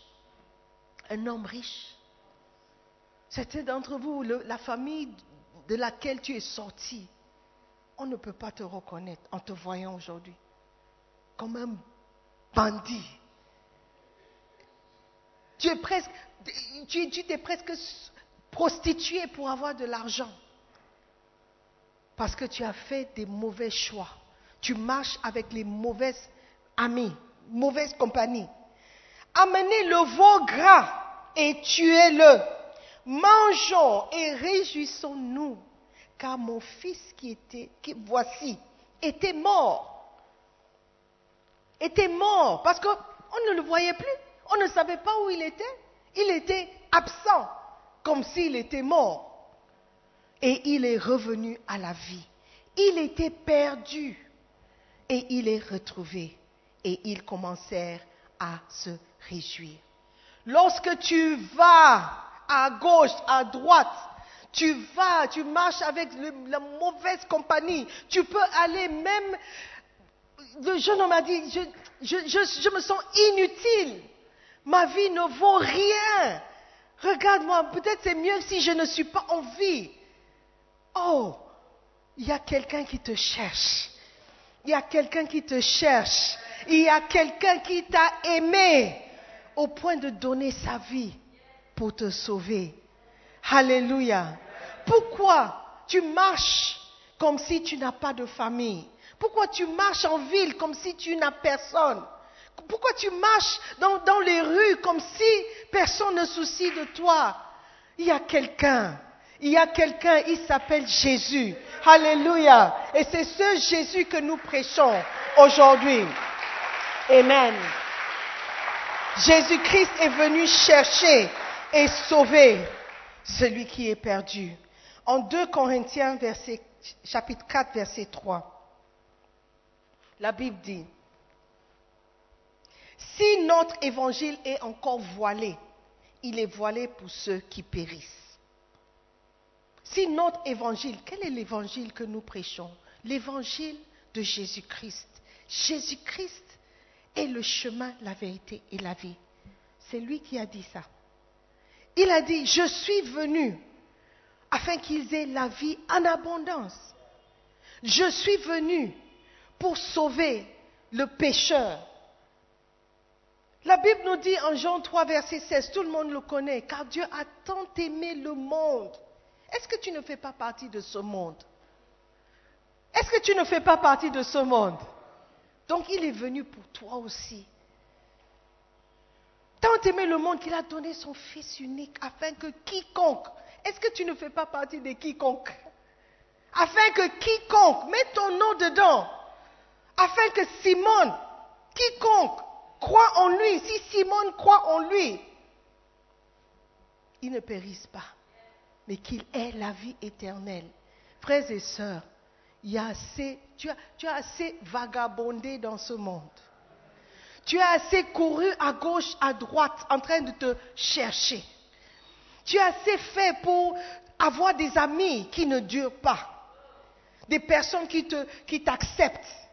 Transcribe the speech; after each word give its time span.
Un 1.11 1.27
homme 1.27 1.45
riche. 1.45 1.95
Certains 3.29 3.61
d'entre 3.61 3.97
vous, 3.97 4.23
la 4.23 4.57
famille 4.57 5.09
de 5.67 5.75
laquelle 5.75 6.21
tu 6.21 6.35
es 6.35 6.39
sorti, 6.39 7.07
on 7.97 8.07
ne 8.07 8.15
peut 8.15 8.33
pas 8.33 8.51
te 8.51 8.63
reconnaître 8.63 9.21
en 9.31 9.39
te 9.39 9.51
voyant 9.51 9.93
aujourd'hui 9.93 10.33
comme 11.37 11.55
un 11.57 11.75
bandit. 12.53 13.19
Tu 15.57 15.67
es 15.67 15.75
presque, 15.75 16.11
tu, 16.87 17.09
t'es 17.09 17.37
presque 17.37 17.71
prostitué 18.51 19.27
pour 19.27 19.49
avoir 19.49 19.75
de 19.75 19.85
l'argent. 19.85 20.31
Parce 22.15 22.35
que 22.35 22.45
tu 22.45 22.63
as 22.63 22.73
fait 22.73 23.09
des 23.15 23.25
mauvais 23.25 23.69
choix. 23.69 24.07
Tu 24.61 24.73
marches 24.73 25.19
avec 25.23 25.51
les 25.51 25.63
mauvaises 25.63 26.29
amis, 26.77 27.13
mauvaise 27.49 27.93
compagnie. 27.97 28.47
Amenez 29.33 29.85
le 29.85 30.15
veau 30.15 30.45
gras 30.45 30.89
et 31.35 31.61
tuez-le. 31.61 32.39
Mangeons 33.05 34.09
et 34.11 34.33
réjouissons-nous, 34.33 35.57
car 36.17 36.37
mon 36.37 36.59
fils 36.59 37.13
qui 37.17 37.31
était, 37.31 37.69
qui, 37.81 37.93
voici, 37.93 38.57
était 39.01 39.33
mort 39.33 39.95
était 41.79 42.07
mort 42.07 42.61
parce 42.63 42.79
qu'on 42.79 43.49
ne 43.49 43.55
le 43.55 43.61
voyait 43.61 43.93
plus. 43.93 44.05
On 44.51 44.57
ne 44.57 44.67
savait 44.67 44.97
pas 44.97 45.11
où 45.23 45.29
il 45.29 45.41
était. 45.41 45.63
Il 46.15 46.31
était 46.31 46.69
absent, 46.91 47.49
comme 48.03 48.23
s'il 48.23 48.55
était 48.55 48.81
mort. 48.81 49.31
Et 50.41 50.61
il 50.69 50.85
est 50.85 50.97
revenu 50.97 51.59
à 51.67 51.77
la 51.77 51.93
vie. 51.93 52.25
Il 52.77 52.99
était 52.99 53.29
perdu 53.29 54.17
et 55.09 55.25
il 55.29 55.47
est 55.47 55.63
retrouvé. 55.71 56.37
Et 56.83 56.99
ils 57.05 57.23
commencèrent 57.23 58.01
à 58.39 58.59
se 58.69 58.91
réjouir. 59.29 59.77
Lorsque 60.45 60.99
tu 60.99 61.35
vas 61.55 62.25
à 62.47 62.69
gauche, 62.79 63.15
à 63.27 63.43
droite, 63.43 63.87
tu 64.51 64.73
vas, 64.95 65.27
tu 65.27 65.43
marches 65.43 65.81
avec 65.81 66.09
la 66.47 66.59
mauvaise 66.59 67.25
compagnie, 67.27 67.87
tu 68.07 68.23
peux 68.23 68.43
aller 68.63 68.87
même 68.87 69.37
le 70.63 70.77
jeune 70.77 71.01
homme 71.01 71.11
a 71.11 71.21
dit, 71.21 71.41
je 72.01 72.69
me 72.69 72.79
sens 72.79 72.99
inutile. 73.15 74.01
Ma 74.65 74.87
vie 74.87 75.09
ne 75.11 75.37
vaut 75.37 75.57
rien. 75.57 76.41
Regarde-moi, 77.01 77.65
peut-être 77.71 77.99
c'est 78.03 78.15
mieux 78.15 78.41
si 78.41 78.61
je 78.61 78.71
ne 78.71 78.85
suis 78.85 79.03
pas 79.03 79.25
en 79.29 79.41
vie. 79.57 79.91
Oh, 80.95 81.35
il 82.17 82.27
y 82.27 82.31
a 82.31 82.39
quelqu'un 82.39 82.83
qui 82.83 82.99
te 82.99 83.13
cherche. 83.13 83.89
Il 84.63 84.71
y 84.71 84.73
a 84.73 84.81
quelqu'un 84.81 85.25
qui 85.25 85.43
te 85.43 85.59
cherche. 85.61 86.37
Il 86.67 86.81
y 86.81 86.89
a 86.89 87.01
quelqu'un 87.01 87.59
qui 87.59 87.83
t'a 87.83 88.11
aimé 88.23 88.99
au 89.55 89.67
point 89.67 89.97
de 89.97 90.09
donner 90.09 90.51
sa 90.51 90.79
vie 90.89 91.13
pour 91.75 91.95
te 91.95 92.09
sauver. 92.09 92.73
Alléluia. 93.51 94.37
Pourquoi 94.85 95.83
tu 95.87 96.01
marches 96.01 96.79
comme 97.19 97.37
si 97.37 97.61
tu 97.61 97.77
n'as 97.77 97.91
pas 97.91 98.13
de 98.13 98.25
famille? 98.25 98.87
Pourquoi 99.19 99.47
tu 99.47 99.67
marches 99.67 100.05
en 100.05 100.17
ville 100.17 100.55
comme 100.57 100.73
si 100.73 100.95
tu 100.95 101.15
n'as 101.15 101.31
personne? 101.31 102.03
Pourquoi 102.67 102.93
tu 102.93 103.09
marches 103.11 103.59
dans, 103.79 103.97
dans 103.99 104.19
les 104.21 104.41
rues 104.41 104.77
comme 104.77 104.99
si 104.99 105.45
personne 105.71 106.15
ne 106.15 106.25
soucie 106.25 106.71
de 106.71 106.85
toi? 106.95 107.35
Il 107.97 108.05
y 108.05 108.11
a 108.11 108.19
quelqu'un. 108.19 108.97
Il 109.41 109.51
y 109.51 109.57
a 109.57 109.67
quelqu'un, 109.67 110.17
il 110.27 110.37
s'appelle 110.47 110.87
Jésus. 110.87 111.53
Alléluia. 111.85 112.75
Et 112.93 113.03
c'est 113.03 113.25
ce 113.25 113.57
Jésus 113.69 114.05
que 114.05 114.17
nous 114.17 114.37
prêchons 114.37 114.93
aujourd'hui. 115.37 116.05
Amen. 117.09 117.53
Jésus-Christ 119.17 119.91
est 119.99 120.09
venu 120.09 120.47
chercher 120.47 121.29
et 121.73 121.87
sauver 122.09 122.59
celui 123.23 123.65
qui 123.65 123.89
est 123.89 123.95
perdu. 123.95 124.51
En 125.05 125.19
2 125.19 125.47
Corinthiens 125.47 126.15
verset- 126.15 126.61
chapitre 127.03 127.45
4 127.47 127.73
verset 127.73 128.05
3, 128.11 128.51
la 130.19 130.31
Bible 130.31 130.57
dit, 130.63 130.85
si 132.97 133.45
notre 133.45 133.75
évangile 133.81 134.37
est 134.45 134.61
encore 134.61 134.99
voilé, 134.99 135.57
il 136.23 136.39
est 136.39 136.45
voilé 136.45 136.87
pour 136.87 137.09
ceux 137.09 137.39
qui 137.39 137.63
périssent. 137.63 138.37
Si 139.83 140.07
notre 140.07 140.39
évangile, 140.45 140.97
quel 141.05 141.23
est 141.23 141.29
l'évangile 141.29 141.93
que 141.93 142.03
nous 142.03 142.21
prêchons? 142.21 142.71
L'évangile 143.03 143.77
de 144.13 144.21
Jésus-Christ. 144.21 145.07
Jésus-Christ 145.47 146.43
est 147.15 147.27
le 147.27 147.41
chemin, 147.41 147.93
la 148.01 148.13
vérité 148.13 148.61
et 148.71 148.77
la 148.79 148.93
vie. 148.93 149.15
C'est 149.89 149.99
lui 149.99 150.19
qui 150.19 150.39
a 150.39 150.45
dit 150.45 150.65
ça. 150.73 150.81
Il 151.95 152.09
a 152.09 152.21
dit, 152.21 152.45
je 152.45 152.67
suis 152.67 153.01
venu 153.01 153.57
afin 154.49 154.77
qu'ils 154.77 155.13
aient 155.13 155.27
la 155.27 155.47
vie 155.47 155.77
en 155.89 156.03
abondance. 156.05 156.77
Je 157.83 158.09
suis 158.09 158.37
venu 158.37 158.93
pour 159.59 159.77
sauver 159.77 160.45
le 160.91 161.05
pécheur. 161.05 161.79
La 163.65 163.77
Bible 163.77 164.01
nous 164.05 164.17
dit 164.17 164.39
en 164.41 164.55
Jean 164.55 164.79
3, 164.79 165.05
verset 165.05 165.39
16, 165.39 165.71
tout 165.71 165.81
le 165.81 165.89
monde 165.89 166.11
le 166.11 166.21
connaît, 166.21 166.61
car 166.61 166.85
Dieu 166.85 167.03
a 167.03 167.25
tant 167.45 167.65
aimé 167.77 168.13
le 168.13 168.33
monde. 168.33 168.91
Est-ce 169.51 169.67
que 169.67 169.77
tu 169.77 169.91
ne 169.91 170.01
fais 170.01 170.17
pas 170.17 170.33
partie 170.33 170.69
de 170.69 170.79
ce 170.81 170.99
monde? 170.99 171.43
Est-ce 172.93 173.09
que 173.09 173.21
tu 173.21 173.33
ne 173.33 173.43
fais 173.43 173.61
pas 173.61 173.77
partie 173.77 174.11
de 174.11 174.21
ce 174.21 174.37
monde? 174.37 174.77
Donc 175.67 175.89
il 175.89 176.05
est 176.05 176.11
venu 176.11 176.43
pour 176.43 176.63
toi 176.69 176.97
aussi. 176.97 177.47
Tant 179.59 179.81
aimé 179.83 180.05
le 180.05 180.19
monde 180.19 180.39
qu'il 180.39 180.53
a 180.53 180.61
donné 180.61 180.93
son 180.93 181.15
Fils 181.15 181.59
unique 181.59 181.97
afin 182.01 182.33
que 182.33 182.47
quiconque, 182.65 183.25
est-ce 183.63 183.79
que 183.79 183.91
tu 183.93 184.05
ne 184.05 184.13
fais 184.13 184.29
pas 184.29 184.45
partie 184.45 184.79
de 184.79 184.91
quiconque? 184.91 185.51
Afin 186.53 186.91
que 186.91 187.07
quiconque, 187.17 187.89
mets 187.89 188.11
ton 188.13 188.29
nom 188.37 188.53
dedans, 188.59 189.09
afin 189.97 190.29
que 190.35 190.45
Simone, 190.61 191.17
quiconque 191.73 192.41
croit 192.79 193.17
en 193.17 193.29
lui, 193.29 193.59
si 193.59 193.79
Simone 193.89 194.33
croit 194.37 194.67
en 194.67 194.79
lui, 194.89 195.19
il 197.21 197.31
ne 197.31 197.39
périsse 197.39 197.87
pas, 197.87 198.05
mais 198.87 198.97
qu'il 198.97 199.23
ait 199.33 199.51
la 199.53 199.71
vie 199.71 199.95
éternelle. 200.01 200.69
Frères 201.21 201.49
et 201.49 201.59
sœurs, 201.59 202.03
tu, 203.57 203.69
as, 203.69 204.13
assez 204.13 204.55
vagabondé 204.63 205.57
dans 205.57 205.77
ce 205.77 205.93
monde. 205.93 206.29
Tu 207.45 207.59
as 207.59 207.71
assez 207.71 208.03
couru 208.05 208.47
à 208.59 208.73
gauche, 208.73 209.15
à 209.21 209.33
droite, 209.33 209.85
en 209.89 209.99
train 209.99 210.21
de 210.21 210.31
te 210.31 210.55
chercher. 210.75 211.43
Tu 212.43 212.57
as 212.57 212.65
assez 212.65 212.97
fait 212.97 213.37
pour 213.43 213.77
avoir 214.17 214.55
des 214.55 214.75
amis 214.77 215.29
qui 215.29 215.45
ne 215.45 215.59
durent 215.59 215.99
pas. 215.99 216.31
Des 217.27 217.39
personnes 217.39 217.87
qui 217.87 218.63
t'acceptent. 218.63 219.45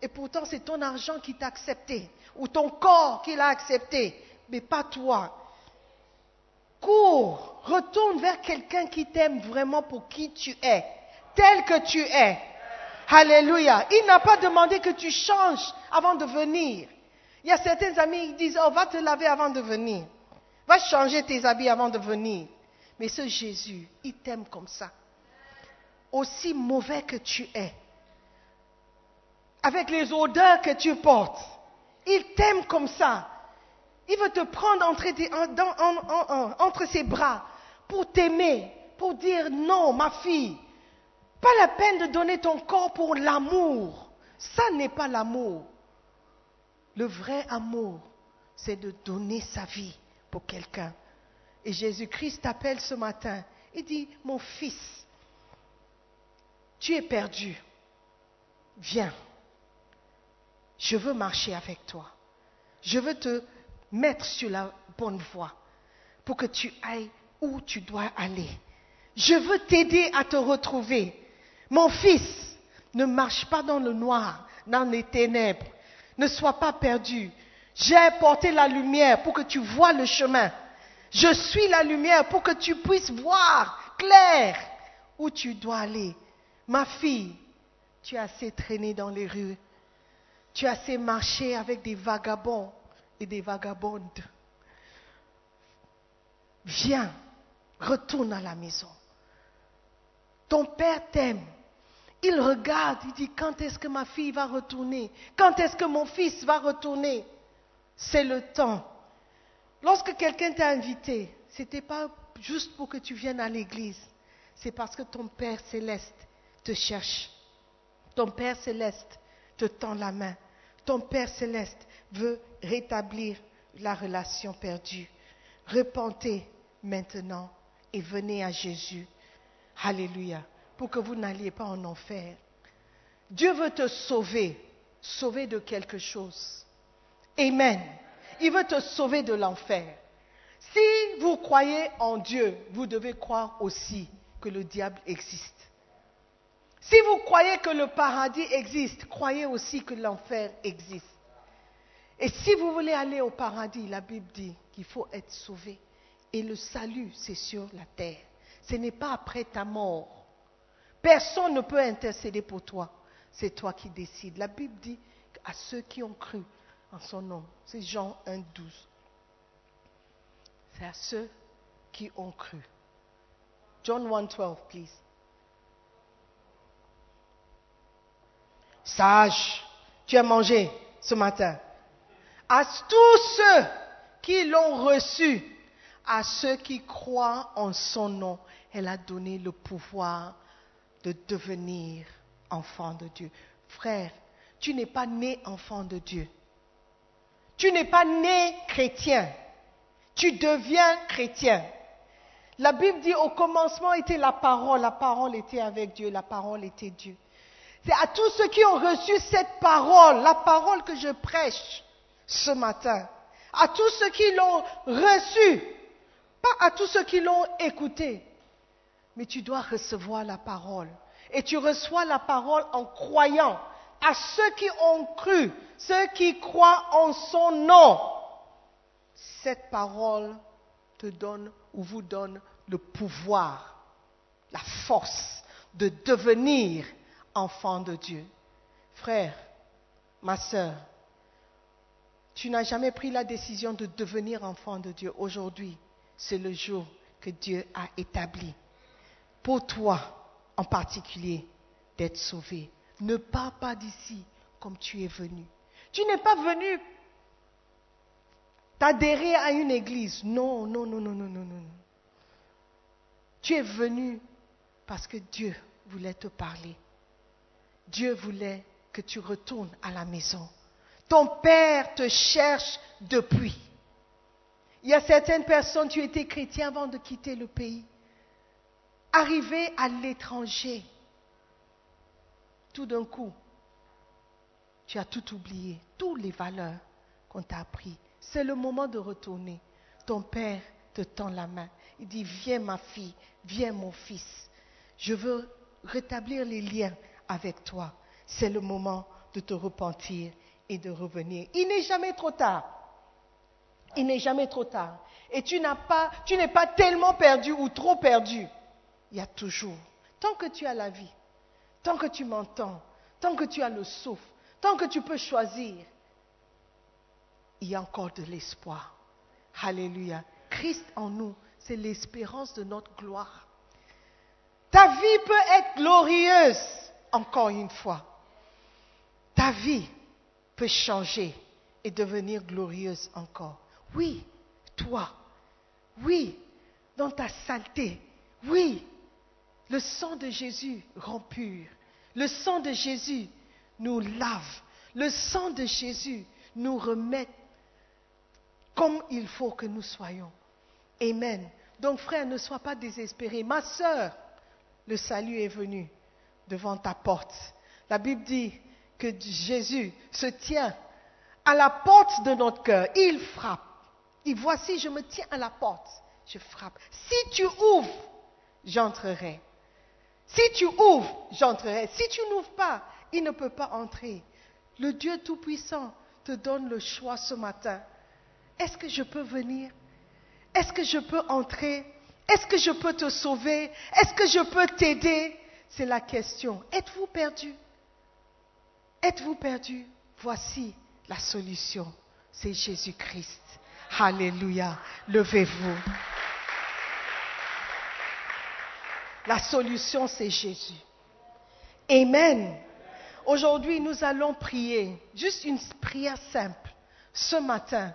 Et 0.00 0.08
pourtant, 0.08 0.44
c'est 0.44 0.64
ton 0.64 0.80
argent 0.80 1.18
qui 1.20 1.34
t'a 1.34 1.46
accepté. 1.46 2.08
Ou 2.38 2.48
ton 2.48 2.68
corps 2.70 3.22
qui 3.22 3.36
l'a 3.36 3.48
accepté. 3.48 4.24
Mais 4.48 4.60
pas 4.60 4.84
toi. 4.84 5.34
Cours, 6.80 7.60
retourne 7.64 8.20
vers 8.20 8.40
quelqu'un 8.40 8.86
qui 8.86 9.06
t'aime 9.06 9.40
vraiment 9.40 9.82
pour 9.82 10.08
qui 10.08 10.32
tu 10.32 10.56
es, 10.62 10.84
tel 11.34 11.64
que 11.64 11.84
tu 11.86 12.00
es. 12.00 12.38
Alléluia. 13.08 13.86
Il 13.90 14.04
n'a 14.06 14.20
pas 14.20 14.36
demandé 14.36 14.80
que 14.80 14.90
tu 14.90 15.10
changes 15.10 15.74
avant 15.90 16.14
de 16.14 16.24
venir. 16.24 16.88
Il 17.42 17.50
y 17.50 17.52
a 17.52 17.56
certains 17.56 17.96
amis 17.98 18.28
qui 18.28 18.34
disent, 18.34 18.58
oh, 18.64 18.70
va 18.70 18.86
te 18.86 18.98
laver 18.98 19.26
avant 19.26 19.50
de 19.50 19.60
venir. 19.60 20.04
Va 20.66 20.78
changer 20.78 21.22
tes 21.22 21.44
habits 21.44 21.68
avant 21.68 21.88
de 21.88 21.98
venir. 21.98 22.46
Mais 22.98 23.08
ce 23.08 23.26
Jésus, 23.26 23.88
il 24.04 24.14
t'aime 24.14 24.44
comme 24.46 24.68
ça. 24.68 24.90
Aussi 26.12 26.52
mauvais 26.52 27.02
que 27.02 27.16
tu 27.16 27.48
es, 27.54 27.72
avec 29.62 29.90
les 29.90 30.12
odeurs 30.12 30.60
que 30.62 30.74
tu 30.74 30.94
portes, 30.96 31.40
il 32.08 32.34
t'aime 32.34 32.64
comme 32.64 32.88
ça. 32.88 33.28
Il 34.08 34.18
veut 34.18 34.30
te 34.30 34.44
prendre 34.44 34.86
entre, 34.86 36.86
ses 36.86 37.02
bras 37.02 37.44
pour 37.86 38.10
t'aimer, 38.10 38.72
pour 38.96 39.14
dire 39.14 39.50
non, 39.50 39.92
ma 39.92 40.10
fille. 40.22 40.56
Pas 41.40 41.54
la 41.58 41.68
peine 41.68 41.98
de 41.98 42.12
donner 42.12 42.38
ton 42.38 42.58
corps 42.60 42.92
pour 42.92 43.14
l'amour. 43.14 44.10
Ça 44.38 44.70
n'est 44.72 44.88
pas 44.88 45.08
l'amour. 45.08 45.66
Le 46.96 47.04
vrai 47.04 47.44
amour, 47.48 48.00
c'est 48.56 48.76
de 48.76 48.94
donner 49.04 49.40
sa 49.40 49.64
vie 49.66 49.96
pour 50.30 50.46
quelqu'un. 50.46 50.92
Et 51.64 51.72
Jésus-Christ 51.72 52.42
t'appelle 52.42 52.80
ce 52.80 52.94
matin. 52.94 53.44
Il 53.74 53.84
dit, 53.84 54.08
mon 54.24 54.38
fils, 54.38 55.06
tu 56.80 56.94
es 56.94 57.02
perdu. 57.02 57.60
Viens. 58.78 59.12
Je 60.78 60.96
veux 60.96 61.12
marcher 61.12 61.54
avec 61.54 61.84
toi. 61.86 62.06
Je 62.82 62.98
veux 62.98 63.14
te 63.14 63.42
mettre 63.90 64.24
sur 64.24 64.50
la 64.50 64.72
bonne 64.96 65.20
voie 65.32 65.52
pour 66.24 66.36
que 66.36 66.46
tu 66.46 66.72
ailles 66.82 67.10
où 67.40 67.60
tu 67.60 67.80
dois 67.80 68.10
aller. 68.16 68.48
Je 69.16 69.34
veux 69.34 69.58
t'aider 69.60 70.10
à 70.14 70.24
te 70.24 70.36
retrouver. 70.36 71.14
Mon 71.70 71.88
fils, 71.88 72.56
ne 72.94 73.04
marche 73.04 73.46
pas 73.46 73.62
dans 73.62 73.78
le 73.78 73.92
noir, 73.92 74.46
dans 74.66 74.84
les 74.84 75.02
ténèbres. 75.02 75.66
Ne 76.16 76.26
sois 76.26 76.58
pas 76.58 76.72
perdu. 76.72 77.30
J'ai 77.74 77.96
apporté 77.96 78.50
la 78.50 78.68
lumière 78.68 79.22
pour 79.22 79.32
que 79.32 79.42
tu 79.42 79.58
vois 79.58 79.92
le 79.92 80.04
chemin. 80.04 80.50
Je 81.10 81.32
suis 81.32 81.68
la 81.68 81.82
lumière 81.82 82.28
pour 82.28 82.42
que 82.42 82.52
tu 82.52 82.74
puisses 82.76 83.10
voir 83.10 83.94
clair 83.98 84.56
où 85.18 85.30
tu 85.30 85.54
dois 85.54 85.78
aller. 85.78 86.14
Ma 86.66 86.84
fille, 86.84 87.34
tu 88.02 88.16
as 88.16 88.22
assez 88.22 88.50
traîné 88.50 88.94
dans 88.94 89.10
les 89.10 89.26
rues. 89.26 89.56
Tu 90.58 90.66
as 90.66 90.72
assez 90.72 90.98
marché 90.98 91.54
avec 91.54 91.82
des 91.82 91.94
vagabonds 91.94 92.72
et 93.20 93.26
des 93.26 93.40
vagabondes. 93.40 94.24
Viens, 96.64 97.12
retourne 97.78 98.32
à 98.32 98.40
la 98.40 98.56
maison. 98.56 98.88
Ton 100.48 100.64
père 100.64 101.08
t'aime. 101.12 101.46
Il 102.24 102.40
regarde, 102.40 102.98
il 103.04 103.12
dit 103.12 103.30
quand 103.38 103.60
est-ce 103.60 103.78
que 103.78 103.86
ma 103.86 104.04
fille 104.04 104.32
va 104.32 104.46
retourner? 104.46 105.12
Quand 105.36 105.56
est-ce 105.60 105.76
que 105.76 105.84
mon 105.84 106.06
fils 106.06 106.42
va 106.42 106.58
retourner? 106.58 107.24
C'est 107.94 108.24
le 108.24 108.42
temps. 108.52 108.84
Lorsque 109.80 110.16
quelqu'un 110.16 110.54
t'a 110.54 110.70
invité, 110.70 111.32
ce 111.50 111.62
n'était 111.62 111.82
pas 111.82 112.08
juste 112.40 112.76
pour 112.76 112.88
que 112.88 112.96
tu 112.96 113.14
viennes 113.14 113.38
à 113.38 113.48
l'église. 113.48 114.00
C'est 114.56 114.72
parce 114.72 114.96
que 114.96 115.02
ton 115.02 115.28
Père 115.28 115.60
céleste 115.70 116.26
te 116.64 116.74
cherche. 116.74 117.30
Ton 118.16 118.32
Père 118.32 118.56
céleste 118.56 119.20
te 119.56 119.66
tend 119.66 119.94
la 119.94 120.10
main. 120.10 120.34
Ton 120.88 121.00
Père 121.00 121.28
céleste 121.28 121.86
veut 122.12 122.40
rétablir 122.62 123.36
la 123.80 123.94
relation 123.94 124.54
perdue. 124.54 125.06
Repentez 125.66 126.48
maintenant 126.82 127.50
et 127.92 128.00
venez 128.00 128.42
à 128.42 128.50
Jésus. 128.50 129.06
Alléluia. 129.82 130.42
Pour 130.78 130.88
que 130.88 130.98
vous 130.98 131.14
n'alliez 131.14 131.50
pas 131.50 131.66
en 131.66 131.84
enfer. 131.84 132.34
Dieu 133.28 133.52
veut 133.52 133.68
te 133.68 133.86
sauver. 133.86 134.58
Sauver 135.02 135.46
de 135.46 135.58
quelque 135.58 135.98
chose. 135.98 136.64
Amen. 137.38 137.82
Il 138.40 138.50
veut 138.50 138.64
te 138.64 138.80
sauver 138.80 139.22
de 139.22 139.34
l'enfer. 139.34 139.94
Si 140.72 141.20
vous 141.20 141.36
croyez 141.36 141.90
en 141.98 142.16
Dieu, 142.16 142.56
vous 142.70 142.86
devez 142.86 143.12
croire 143.12 143.58
aussi 143.60 144.08
que 144.40 144.48
le 144.48 144.64
diable 144.64 145.02
existe. 145.06 145.68
Si 146.88 146.98
vous 147.02 147.18
croyez 147.18 147.58
que 147.58 147.68
le 147.68 147.86
paradis 147.88 148.46
existe, 148.50 149.04
croyez 149.06 149.44
aussi 149.44 149.84
que 149.84 149.92
l'enfer 149.92 150.50
existe. 150.64 151.04
Et 152.18 152.30
si 152.30 152.54
vous 152.54 152.72
voulez 152.72 152.92
aller 152.92 153.20
au 153.20 153.30
paradis, 153.30 153.86
la 153.88 154.00
Bible 154.00 154.26
dit 154.32 154.56
qu'il 154.72 154.84
faut 154.84 155.06
être 155.12 155.30
sauvé. 155.30 155.78
Et 156.32 156.42
le 156.42 156.56
salut, 156.56 157.12
c'est 157.14 157.34
sur 157.34 157.68
la 157.74 157.84
terre. 157.94 158.16
Ce 158.62 158.74
n'est 158.76 158.90
pas 158.90 159.12
après 159.12 159.44
ta 159.44 159.66
mort. 159.66 160.08
Personne 161.02 161.52
ne 161.54 161.60
peut 161.60 161.78
intercéder 161.78 162.40
pour 162.40 162.62
toi. 162.62 162.90
C'est 163.30 163.50
toi 163.50 163.74
qui 163.74 163.90
décides. 163.90 164.38
La 164.38 164.48
Bible 164.48 164.80
dit 164.80 164.98
à 165.44 165.52
ceux 165.52 165.82
qui 165.82 166.02
ont 166.02 166.14
cru 166.14 166.42
en 166.90 167.00
son 167.00 167.20
nom. 167.20 167.44
C'est 167.66 167.82
Jean 167.82 168.16
1, 168.26 168.38
12. 168.54 168.88
C'est 170.78 170.86
à 170.86 170.94
ceux 170.94 171.30
qui 171.92 172.10
ont 172.16 172.32
cru. 172.32 172.58
John 173.84 174.10
1, 174.10 174.22
12, 174.22 174.56
please. 174.70 175.07
Sage, 178.96 179.62
tu 180.06 180.16
as 180.16 180.22
mangé 180.22 180.70
ce 181.00 181.14
matin. 181.14 181.58
À 182.48 182.64
tous 182.64 183.18
ceux 183.36 183.64
qui 184.22 184.44
l'ont 184.44 184.84
reçu, 184.84 185.44
à 186.06 186.22
ceux 186.22 186.56
qui 186.56 186.84
croient 186.84 187.52
en 187.56 187.72
son 187.72 188.08
nom, 188.08 188.38
elle 188.72 188.88
a 188.88 188.96
donné 188.96 189.38
le 189.38 189.52
pouvoir 189.52 190.34
de 191.04 191.14
devenir 191.28 192.06
enfant 192.50 192.94
de 192.94 193.08
Dieu. 193.08 193.30
Frère, 193.68 194.10
tu 194.58 194.72
n'es 194.72 194.86
pas 194.86 195.06
né 195.06 195.40
enfant 195.44 195.84
de 195.84 195.98
Dieu. 195.98 196.26
Tu 197.58 197.70
n'es 197.70 197.84
pas 197.84 198.04
né 198.04 198.56
chrétien. 198.68 199.28
Tu 200.14 200.32
deviens 200.32 200.96
chrétien. 201.08 201.62
La 202.58 202.72
Bible 202.72 203.00
dit 203.00 203.14
au 203.14 203.30
commencement 203.30 203.92
était 203.92 204.16
la 204.16 204.32
parole, 204.32 204.80
la 204.80 204.90
parole 204.90 205.36
était 205.36 205.60
avec 205.60 205.92
Dieu, 205.92 206.10
la 206.10 206.22
parole 206.22 206.64
était 206.64 206.90
Dieu. 206.90 207.16
C'est 207.84 207.92
à 207.92 208.06
tous 208.08 208.30
ceux 208.30 208.48
qui 208.48 208.64
ont 208.64 208.74
reçu 208.78 209.18
cette 209.30 209.60
parole, 209.60 210.22
la 210.22 210.34
parole 210.34 210.82
que 210.82 210.96
je 210.96 211.08
prêche 211.08 211.84
ce 212.26 212.50
matin, 212.50 213.08
à 213.52 213.68
tous 213.68 213.88
ceux 213.98 214.10
qui 214.10 214.30
l'ont 214.32 214.62
reçue, 214.86 215.62
pas 216.42 216.66
à 216.66 216.70
tous 216.70 216.86
ceux 216.86 217.04
qui 217.04 217.20
l'ont 217.20 217.44
écouté, 217.58 218.22
mais 219.16 219.26
tu 219.26 219.42
dois 219.42 219.62
recevoir 219.62 220.24
la 220.24 220.38
parole. 220.38 220.88
Et 221.30 221.42
tu 221.42 221.58
reçois 221.58 222.04
la 222.04 222.18
parole 222.18 222.64
en 222.72 222.84
croyant 222.84 223.58
à 224.00 224.14
ceux 224.14 224.50
qui 224.50 224.68
ont 224.80 225.04
cru, 225.16 225.50
ceux 225.76 226.06
qui 226.14 226.38
croient 226.40 226.86
en 226.92 227.12
son 227.12 227.52
nom. 227.52 228.00
Cette 229.42 229.70
parole 229.70 230.36
te 230.96 231.06
donne 231.06 231.50
ou 231.74 231.82
vous 231.82 232.02
donne 232.02 232.40
le 232.68 232.78
pouvoir, 232.78 233.76
la 234.52 234.60
force 234.86 235.42
de 235.74 235.90
devenir 236.04 236.84
enfant 237.38 237.80
de 237.80 237.96
Dieu. 237.96 238.24
Frère, 238.94 239.34
ma 240.22 240.36
sœur, 240.36 240.74
tu 242.34 242.50
n'as 242.50 242.64
jamais 242.64 242.92
pris 242.92 243.10
la 243.10 243.24
décision 243.24 243.72
de 243.72 243.86
devenir 243.86 244.44
enfant 244.44 244.78
de 244.78 244.92
Dieu. 244.92 245.12
Aujourd'hui, 245.18 245.76
c'est 246.16 246.38
le 246.38 246.52
jour 246.52 246.86
que 247.20 247.30
Dieu 247.30 247.64
a 247.74 247.88
établi 247.96 248.54
pour 249.42 249.66
toi 249.66 250.00
en 250.56 250.64
particulier 250.64 251.46
d'être 251.96 252.16
sauvé. 252.16 252.70
Ne 253.00 253.16
pars 253.16 253.58
pas 253.58 253.74
d'ici 253.74 254.24
comme 254.60 254.76
tu 254.78 255.02
es 255.02 255.08
venu. 255.08 255.44
Tu 255.92 256.04
n'es 256.04 256.18
pas 256.18 256.36
venu 256.36 256.80
t'adhérer 258.78 259.34
à 259.34 259.50
une 259.50 259.70
église. 259.70 260.22
Non, 260.24 260.66
non, 260.66 260.86
non, 260.86 261.00
non, 261.00 261.12
non, 261.12 261.28
non, 261.28 261.44
non. 261.44 261.62
Tu 263.42 263.54
es 263.54 263.62
venu 263.62 264.20
parce 264.86 265.06
que 265.06 265.16
Dieu 265.16 265.54
voulait 265.86 266.14
te 266.14 266.28
parler. 266.28 266.76
Dieu 267.90 268.14
voulait 268.14 268.64
que 268.92 269.00
tu 269.00 269.18
retournes 269.18 269.70
à 269.82 269.90
la 269.90 270.04
maison. 270.04 270.48
Ton 271.08 271.26
Père 271.42 271.94
te 271.94 272.08
cherche 272.08 272.78
depuis. 273.00 273.56
Il 274.82 274.90
y 274.90 274.94
a 274.94 275.00
certaines 275.00 275.44
personnes, 275.44 275.88
tu 275.88 276.02
étais 276.02 276.26
chrétien 276.26 276.68
avant 276.68 276.86
de 276.86 276.98
quitter 276.98 277.34
le 277.34 277.46
pays. 277.46 277.84
Arrivé 279.12 279.72
à 279.76 279.88
l'étranger, 279.88 280.84
tout 282.72 282.86
d'un 282.86 283.04
coup, 283.04 283.32
tu 284.86 284.98
as 284.98 285.04
tout 285.04 285.34
oublié, 285.34 285.80
toutes 285.96 286.20
les 286.20 286.30
valeurs 286.30 286.78
qu'on 287.28 287.42
t'a 287.42 287.58
appris. 287.58 287.96
C'est 288.20 288.44
le 288.44 288.54
moment 288.54 288.86
de 288.86 288.98
retourner. 288.98 289.60
Ton 290.06 290.22
père 290.22 290.60
te 290.94 291.02
tend 291.02 291.28
la 291.28 291.46
main. 291.46 291.68
Il 291.98 292.08
dit, 292.08 292.24
viens 292.24 292.60
ma 292.60 292.78
fille, 292.78 293.14
viens 293.44 293.72
mon 293.72 293.92
fils. 293.92 294.48
Je 294.96 295.14
veux 295.14 295.48
rétablir 295.84 296.44
les 296.44 296.60
liens 296.60 296.94
avec 297.28 297.64
toi. 297.64 297.92
C'est 298.26 298.50
le 298.50 298.60
moment 298.60 299.06
de 299.34 299.40
te 299.40 299.54
repentir 299.54 300.32
et 300.68 300.78
de 300.78 300.90
revenir. 300.90 301.48
Il 301.54 301.68
n'est 301.68 301.82
jamais 301.82 302.12
trop 302.12 302.30
tard. 302.30 302.64
Il 303.96 304.06
n'est 304.06 304.18
jamais 304.18 304.46
trop 304.46 304.64
tard. 304.64 304.98
Et 305.30 305.42
tu 305.42 305.60
n'es 305.60 306.48
pas 306.48 306.66
tellement 306.68 307.14
perdu 307.14 307.52
ou 307.52 307.68
trop 307.68 307.96
perdu. 307.96 308.46
Il 309.10 309.18
y 309.18 309.20
a 309.20 309.26
toujours, 309.26 309.76
tant 310.20 310.34
que 310.34 310.46
tu 310.46 310.66
as 310.66 310.74
la 310.74 310.90
vie, 310.90 311.10
tant 311.82 311.96
que 311.96 312.06
tu 312.06 312.24
m'entends, 312.24 312.80
tant 313.20 313.34
que 313.34 313.44
tu 313.44 313.62
as 313.62 313.70
le 313.70 313.84
souffle, 313.84 314.28
tant 314.60 314.76
que 314.76 314.84
tu 314.84 315.00
peux 315.00 315.16
choisir, 315.16 315.74
il 317.60 317.68
y 317.68 317.74
a 317.74 317.80
encore 317.80 318.12
de 318.12 318.22
l'espoir. 318.24 318.94
Alléluia. 319.62 320.22
Christ 320.50 320.84
en 320.96 321.10
nous, 321.10 321.34
c'est 321.58 321.76
l'espérance 321.76 322.54
de 322.54 322.64
notre 322.64 322.94
gloire. 322.96 323.46
Ta 324.70 324.88
vie 324.88 325.18
peut 325.26 325.32
être 325.58 325.76
glorieuse, 325.76 326.87
encore 327.12 327.48
une 327.48 327.70
fois. 327.70 328.04
Ta 329.34 329.52
vie 329.52 329.88
peut 330.56 330.66
changer 330.66 331.34
et 331.84 331.90
devenir 331.90 332.42
glorieuse 332.44 333.10
encore. 333.14 333.58
Oui, 333.94 334.24
toi. 334.76 335.10
Oui, 336.02 336.38
dans 336.96 337.10
ta 337.10 337.28
saleté. 337.28 338.00
Oui, 338.44 338.84
le 339.68 339.80
sang 339.80 340.16
de 340.16 340.30
Jésus 340.30 340.82
rend 340.96 341.20
pur. 341.20 341.66
Le 342.14 342.26
sang 342.26 342.60
de 342.60 342.72
Jésus 342.72 343.28
nous 343.78 344.00
lave. 344.00 344.60
Le 344.94 345.10
sang 345.10 345.50
de 345.50 345.64
Jésus 345.64 346.24
nous 346.56 346.78
remet 346.78 347.28
comme 348.74 349.02
il 349.10 349.26
faut 349.28 349.50
que 349.50 349.66
nous 349.66 349.82
soyons. 349.82 350.30
Amen. 351.00 351.48
Donc 351.80 352.00
frère, 352.00 352.26
ne 352.26 352.38
sois 352.38 352.58
pas 352.58 352.74
désespéré. 352.74 353.42
Ma 353.42 353.62
sœur, 353.62 354.16
le 354.86 354.96
salut 354.96 355.38
est 355.40 355.48
venu 355.48 355.88
devant 356.48 356.76
ta 356.76 356.94
porte. 356.94 357.34
La 357.90 357.98
Bible 357.98 358.24
dit 358.24 358.52
que 358.98 359.08
Jésus 359.20 359.92
se 360.10 360.26
tient 360.26 360.74
à 361.44 361.54
la 361.54 361.70
porte 361.70 362.22
de 362.24 362.34
notre 362.34 362.62
cœur. 362.62 362.86
Il 362.96 363.20
frappe. 363.20 363.60
Et 364.26 364.34
voici, 364.34 364.78
je 364.78 364.88
me 364.88 365.02
tiens 365.02 365.26
à 365.30 365.36
la 365.38 365.50
porte. 365.50 365.88
Je 366.26 366.38
frappe. 366.38 366.78
Si 366.90 367.30
tu 367.30 367.46
ouvres, 367.46 367.88
j'entrerai. 368.64 369.40
Si 370.26 370.42
tu 370.54 370.66
ouvres, 370.66 371.28
j'entrerai. 371.32 371.88
Si 371.92 372.06
tu 372.10 372.20
n'ouvres 372.30 372.50
pas, 372.50 372.82
il 373.12 373.22
ne 373.22 373.30
peut 373.30 373.50
pas 373.50 373.70
entrer. 373.72 374.22
Le 374.78 374.92
Dieu 374.92 375.18
Tout-Puissant 375.18 375.94
te 376.24 376.32
donne 376.32 376.68
le 376.68 376.78
choix 376.78 377.16
ce 377.16 377.34
matin. 377.34 377.80
Est-ce 378.58 378.76
que 378.76 378.88
je 378.88 379.02
peux 379.02 379.22
venir? 379.22 379.70
Est-ce 380.54 380.72
que 380.72 380.84
je 380.84 380.98
peux 380.98 381.22
entrer? 381.28 381.86
Est-ce 382.28 382.46
que 382.46 382.58
je 382.58 382.72
peux 382.72 382.92
te 382.92 383.08
sauver? 383.08 383.70
Est-ce 383.94 384.12
que 384.12 384.26
je 384.26 384.40
peux 384.40 384.66
t'aider? 384.76 385.34
C'est 385.70 385.86
la 385.86 386.00
question. 386.00 386.62
Êtes-vous 386.72 387.06
perdu? 387.06 387.54
Êtes-vous 389.02 389.34
perdu? 389.34 389.86
Voici 390.20 390.74
la 391.08 391.18
solution. 391.18 391.92
C'est 392.32 392.54
Jésus-Christ. 392.54 393.42
Alléluia. 393.98 394.78
Levez-vous. 395.08 395.76
La 399.26 399.38
solution, 399.38 400.06
c'est 400.06 400.30
Jésus. 400.30 400.74
Amen. 401.90 402.56
Aujourd'hui, 403.26 403.78
nous 403.78 404.02
allons 404.02 404.32
prier, 404.32 404.96
juste 405.14 405.44
une 405.44 405.58
prière 405.82 406.16
simple. 406.32 406.74
Ce 407.12 407.36
matin, 407.36 407.94